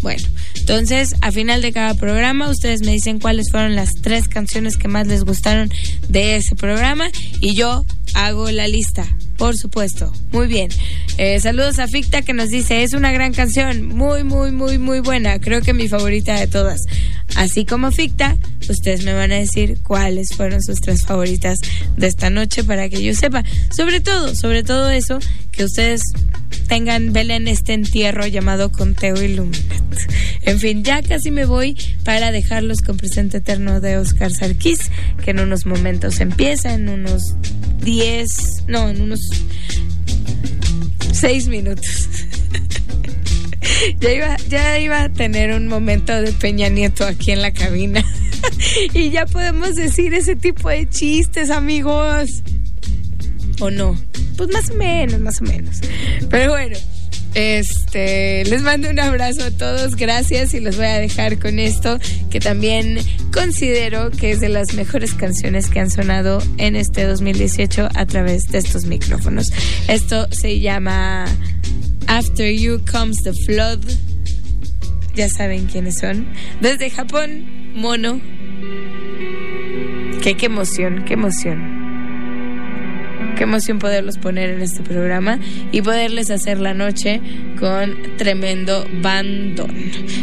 Bueno, 0.00 0.26
entonces 0.56 1.14
a 1.20 1.30
final 1.30 1.60
de 1.60 1.70
cada 1.70 1.92
programa 1.92 2.48
ustedes 2.48 2.80
me 2.80 2.92
dicen 2.92 3.20
cuáles 3.20 3.50
fueron 3.50 3.76
las 3.76 3.90
tres 4.00 4.26
canciones 4.26 4.78
que 4.78 4.88
más 4.88 5.06
les 5.06 5.22
gustaron 5.22 5.70
de 6.08 6.36
ese 6.36 6.56
programa 6.56 7.10
y 7.42 7.54
yo 7.54 7.84
hago 8.14 8.50
la 8.50 8.68
lista. 8.68 9.06
Por 9.36 9.54
supuesto. 9.54 10.10
Muy 10.32 10.46
bien. 10.46 10.70
Eh, 11.18 11.38
saludos 11.40 11.78
a 11.78 11.88
Ficta 11.88 12.22
que 12.22 12.32
nos 12.32 12.48
dice, 12.48 12.84
es 12.84 12.94
una 12.94 13.12
gran 13.12 13.34
canción, 13.34 13.86
muy, 13.86 14.24
muy, 14.24 14.50
muy, 14.50 14.78
muy 14.78 15.00
buena. 15.00 15.40
Creo 15.40 15.60
que 15.60 15.74
mi 15.74 15.88
favorita 15.88 16.40
de 16.40 16.46
todas. 16.46 16.80
Así 17.36 17.66
como 17.66 17.90
Ficta, 17.92 18.38
ustedes 18.68 19.04
me 19.04 19.12
van 19.14 19.32
a 19.32 19.36
decir 19.36 19.78
cuáles 19.82 20.28
fueron 20.36 20.62
sus 20.62 20.80
tres 20.80 21.04
favoritas 21.04 21.58
de 21.96 22.06
esta 22.06 22.30
noche 22.30 22.64
para 22.64 22.88
que 22.88 23.02
yo 23.02 23.14
sepa. 23.14 23.42
Sobre 23.74 24.00
todo, 24.00 24.34
sobre 24.34 24.62
todo 24.62 24.90
eso, 24.90 25.18
que 25.50 25.64
ustedes 25.64 26.02
tengan, 26.68 27.12
velen 27.12 27.48
este 27.48 27.74
entierro 27.74 28.26
llamado 28.26 28.70
Conteo 28.70 29.22
Illuminat. 29.22 29.62
En 30.42 30.58
fin, 30.58 30.82
ya 30.84 31.02
casi 31.02 31.30
me 31.30 31.44
voy 31.44 31.76
para 32.04 32.32
dejarlos 32.32 32.80
con 32.80 32.96
presente 32.96 33.38
eterno 33.38 33.80
de 33.80 33.98
Oscar 33.98 34.32
Sarkis, 34.32 34.90
que 35.24 35.32
en 35.32 35.40
unos 35.40 35.66
momentos 35.66 36.20
empieza, 36.20 36.74
en 36.74 36.88
unos 36.88 37.34
10, 37.82 38.28
no, 38.68 38.88
en 38.88 39.02
unos 39.02 39.20
6 41.12 41.48
minutos. 41.48 42.08
ya, 44.00 44.12
iba, 44.12 44.36
ya 44.48 44.78
iba 44.78 45.02
a 45.02 45.08
tener 45.12 45.52
un 45.52 45.68
momento 45.68 46.20
de 46.20 46.32
Peña 46.32 46.68
Nieto 46.68 47.04
aquí 47.04 47.32
en 47.32 47.42
la 47.42 47.52
cabina. 47.52 48.04
y 48.94 49.10
ya 49.10 49.26
podemos 49.26 49.74
decir 49.74 50.14
ese 50.14 50.36
tipo 50.36 50.68
de 50.68 50.88
chistes, 50.88 51.50
amigos. 51.50 52.42
¿O 53.60 53.70
no? 53.70 53.96
Pues 54.36 54.50
más 54.50 54.70
o 54.70 54.74
menos, 54.74 55.20
más 55.20 55.40
o 55.40 55.44
menos. 55.44 55.80
Pero 56.30 56.52
bueno. 56.52 56.76
Este, 57.34 58.44
les 58.44 58.60
mando 58.60 58.90
un 58.90 59.00
abrazo 59.00 59.44
a 59.44 59.50
todos, 59.50 59.96
gracias 59.96 60.52
y 60.52 60.60
los 60.60 60.76
voy 60.76 60.84
a 60.84 60.98
dejar 60.98 61.38
con 61.38 61.58
esto 61.58 61.98
que 62.30 62.40
también 62.40 62.98
considero 63.32 64.10
que 64.10 64.32
es 64.32 64.40
de 64.40 64.50
las 64.50 64.74
mejores 64.74 65.14
canciones 65.14 65.70
que 65.70 65.80
han 65.80 65.90
sonado 65.90 66.42
en 66.58 66.76
este 66.76 67.06
2018 67.06 67.88
a 67.94 68.06
través 68.06 68.44
de 68.48 68.58
estos 68.58 68.84
micrófonos. 68.84 69.50
Esto 69.88 70.28
se 70.30 70.60
llama 70.60 71.24
After 72.06 72.52
You 72.52 72.82
Comes 72.90 73.16
the 73.22 73.32
Flood. 73.32 73.80
Ya 75.14 75.28
saben 75.30 75.66
quiénes 75.66 75.98
son. 75.98 76.26
Desde 76.60 76.90
Japón, 76.90 77.61
Mono. 77.74 78.20
Qué, 80.22 80.36
qué 80.36 80.46
emoción, 80.46 81.04
qué 81.04 81.14
emoción. 81.14 81.81
Qué 83.36 83.44
emoción 83.44 83.78
poderlos 83.78 84.18
poner 84.18 84.50
en 84.50 84.62
este 84.62 84.82
programa 84.82 85.38
y 85.72 85.82
poderles 85.82 86.30
hacer 86.30 86.58
la 86.60 86.74
noche 86.74 87.20
con 87.58 87.96
tremendo 88.16 88.86
bandón. 89.02 89.74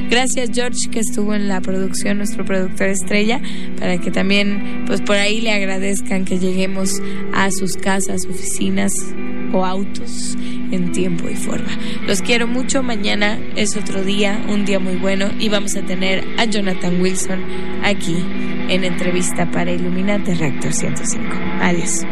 Gracias 0.09 0.51
George 0.53 0.89
que 0.91 0.99
estuvo 0.99 1.33
en 1.33 1.47
la 1.47 1.61
producción, 1.61 2.17
nuestro 2.17 2.45
productor 2.45 2.87
estrella, 2.87 3.41
para 3.79 3.97
que 3.97 4.11
también 4.11 4.83
pues 4.85 5.01
por 5.01 5.15
ahí 5.15 5.41
le 5.41 5.51
agradezcan 5.51 6.25
que 6.25 6.39
lleguemos 6.39 7.01
a 7.33 7.49
sus 7.51 7.75
casas, 7.75 8.25
oficinas 8.25 8.93
o 9.51 9.65
autos 9.65 10.37
en 10.71 10.91
tiempo 10.91 11.29
y 11.29 11.35
forma. 11.35 11.77
Los 12.05 12.21
quiero 12.21 12.47
mucho, 12.47 12.83
mañana 12.83 13.39
es 13.55 13.75
otro 13.75 14.03
día, 14.03 14.43
un 14.47 14.65
día 14.65 14.79
muy 14.79 14.95
bueno 14.95 15.29
y 15.39 15.49
vamos 15.49 15.75
a 15.75 15.81
tener 15.81 16.23
a 16.37 16.45
Jonathan 16.45 17.01
Wilson 17.01 17.43
aquí 17.83 18.17
en 18.69 18.83
entrevista 18.83 19.49
para 19.51 19.71
Iluminante 19.71 20.35
Reactor 20.35 20.73
105. 20.73 21.25
Adiós. 21.61 22.05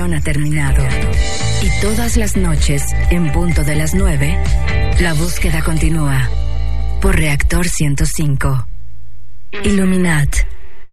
Ha 0.00 0.20
terminado. 0.20 0.82
Y 1.62 1.68
todas 1.82 2.16
las 2.16 2.36
noches, 2.36 2.82
en 3.10 3.30
punto 3.30 3.62
de 3.62 3.76
las 3.76 3.94
9, 3.94 4.38
la 5.00 5.12
búsqueda 5.12 5.62
continúa. 5.62 6.30
Por 7.02 7.16
Reactor 7.16 7.68
105. 7.68 8.66
Illuminat. 9.64 10.41